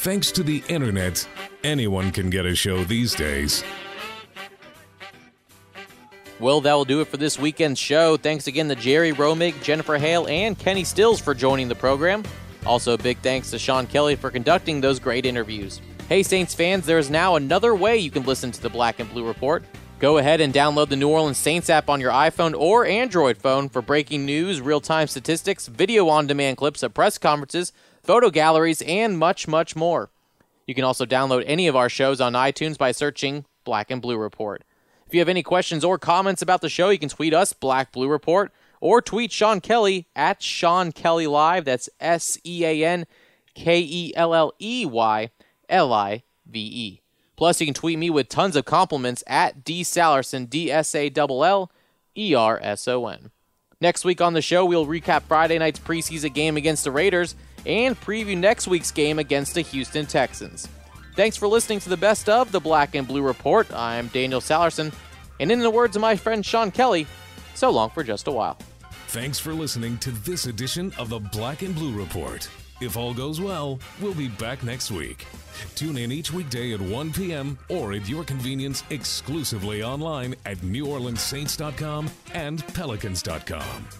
Thanks 0.00 0.32
to 0.32 0.42
the 0.42 0.64
internet, 0.66 1.28
anyone 1.62 2.10
can 2.10 2.30
get 2.30 2.46
a 2.46 2.54
show 2.54 2.84
these 2.84 3.14
days. 3.14 3.62
Well, 6.38 6.62
that 6.62 6.72
will 6.72 6.86
do 6.86 7.02
it 7.02 7.08
for 7.08 7.18
this 7.18 7.38
weekend's 7.38 7.78
show. 7.78 8.16
Thanks 8.16 8.46
again 8.46 8.70
to 8.70 8.74
Jerry 8.74 9.12
Romig, 9.12 9.62
Jennifer 9.62 9.98
Hale, 9.98 10.26
and 10.26 10.58
Kenny 10.58 10.84
Stills 10.84 11.20
for 11.20 11.34
joining 11.34 11.68
the 11.68 11.74
program. 11.74 12.24
Also, 12.64 12.96
big 12.96 13.18
thanks 13.18 13.50
to 13.50 13.58
Sean 13.58 13.86
Kelley 13.86 14.16
for 14.16 14.30
conducting 14.30 14.80
those 14.80 14.98
great 14.98 15.26
interviews. 15.26 15.82
Hey, 16.08 16.22
Saints 16.22 16.54
fans, 16.54 16.86
there 16.86 16.98
is 16.98 17.10
now 17.10 17.34
another 17.34 17.74
way 17.74 17.98
you 17.98 18.10
can 18.10 18.22
listen 18.22 18.50
to 18.52 18.62
the 18.62 18.70
Black 18.70 19.00
and 19.00 19.10
Blue 19.10 19.26
Report. 19.26 19.62
Go 19.98 20.16
ahead 20.16 20.40
and 20.40 20.54
download 20.54 20.88
the 20.88 20.96
New 20.96 21.10
Orleans 21.10 21.36
Saints 21.36 21.68
app 21.68 21.90
on 21.90 22.00
your 22.00 22.12
iPhone 22.12 22.58
or 22.58 22.86
Android 22.86 23.36
phone 23.36 23.68
for 23.68 23.82
breaking 23.82 24.24
news, 24.24 24.62
real 24.62 24.80
time 24.80 25.08
statistics, 25.08 25.66
video 25.66 26.08
on 26.08 26.26
demand 26.26 26.56
clips 26.56 26.82
of 26.82 26.94
press 26.94 27.18
conferences, 27.18 27.74
photo 28.02 28.30
galleries, 28.30 28.82
and 28.82 29.18
much, 29.18 29.46
much 29.48 29.76
more. 29.76 30.10
You 30.66 30.74
can 30.74 30.84
also 30.84 31.04
download 31.04 31.44
any 31.46 31.66
of 31.66 31.76
our 31.76 31.88
shows 31.88 32.20
on 32.20 32.34
iTunes 32.34 32.78
by 32.78 32.92
searching 32.92 33.44
Black 33.64 33.90
and 33.90 34.00
Blue 34.00 34.16
Report. 34.16 34.62
If 35.06 35.14
you 35.14 35.20
have 35.20 35.28
any 35.28 35.42
questions 35.42 35.84
or 35.84 35.98
comments 35.98 36.42
about 36.42 36.60
the 36.60 36.68
show, 36.68 36.90
you 36.90 36.98
can 36.98 37.08
tweet 37.08 37.34
us, 37.34 37.52
Black 37.52 37.90
Blue 37.90 38.08
Report, 38.08 38.52
or 38.80 39.02
tweet 39.02 39.32
Sean 39.32 39.60
Kelley 39.60 40.06
at 40.14 40.42
Sean 40.42 40.92
Kelley 40.92 41.26
Live. 41.26 41.64
That's 41.64 41.88
S 41.98 42.38
E 42.44 42.64
A 42.64 42.84
N 42.84 43.06
K 43.54 43.80
E 43.80 44.12
L 44.14 44.34
L 44.34 44.52
E 44.60 44.86
Y 44.86 45.30
L 45.68 45.92
I 45.92 46.22
V 46.46 46.60
E. 46.60 47.00
Plus, 47.36 47.60
you 47.60 47.66
can 47.66 47.74
tweet 47.74 47.98
me 47.98 48.10
with 48.10 48.28
tons 48.28 48.54
of 48.54 48.64
compliments 48.64 49.24
at 49.26 49.64
D 49.64 49.82
Sallerson, 49.82 50.48
D 50.48 50.70
S 50.70 50.94
A 50.94 51.10
L 51.16 51.44
L 51.44 51.72
E 52.16 52.34
R 52.34 52.60
S 52.62 52.86
O 52.86 53.08
N. 53.08 53.30
Next 53.80 54.04
week 54.04 54.20
on 54.20 54.34
the 54.34 54.42
show, 54.42 54.64
we'll 54.64 54.86
recap 54.86 55.22
Friday 55.22 55.58
night's 55.58 55.80
preseason 55.80 56.34
game 56.34 56.56
against 56.56 56.84
the 56.84 56.90
Raiders 56.90 57.34
and 57.66 58.00
preview 58.00 58.36
next 58.36 58.66
week's 58.68 58.90
game 58.90 59.18
against 59.18 59.54
the 59.54 59.62
Houston 59.62 60.06
Texans. 60.06 60.68
Thanks 61.16 61.36
for 61.36 61.48
listening 61.48 61.80
to 61.80 61.88
the 61.88 61.96
best 61.96 62.28
of 62.28 62.52
the 62.52 62.60
Black 62.60 62.94
and 62.94 63.06
Blue 63.06 63.22
Report. 63.22 63.72
I'm 63.72 64.08
Daniel 64.08 64.40
Sallerson, 64.40 64.92
and 65.38 65.50
in 65.50 65.60
the 65.60 65.70
words 65.70 65.96
of 65.96 66.02
my 66.02 66.16
friend 66.16 66.44
Sean 66.44 66.70
Kelley, 66.70 67.06
so 67.54 67.70
long 67.70 67.90
for 67.90 68.02
just 68.02 68.26
a 68.28 68.32
while. 68.32 68.56
Thanks 69.08 69.38
for 69.38 69.52
listening 69.52 69.98
to 69.98 70.12
this 70.12 70.46
edition 70.46 70.92
of 70.96 71.08
the 71.08 71.18
Black 71.18 71.62
and 71.62 71.74
Blue 71.74 71.92
Report. 71.92 72.48
If 72.80 72.96
all 72.96 73.12
goes 73.12 73.40
well, 73.40 73.78
we'll 74.00 74.14
be 74.14 74.28
back 74.28 74.62
next 74.62 74.90
week. 74.90 75.26
Tune 75.74 75.98
in 75.98 76.10
each 76.10 76.32
weekday 76.32 76.72
at 76.72 76.80
1 76.80 77.12
p.m. 77.12 77.58
or 77.68 77.92
at 77.92 78.08
your 78.08 78.24
convenience 78.24 78.82
exclusively 78.90 79.82
online 79.82 80.34
at 80.46 80.58
NewOrleansSaints.com 80.58 82.08
and 82.32 82.66
Pelicans.com. 82.68 83.99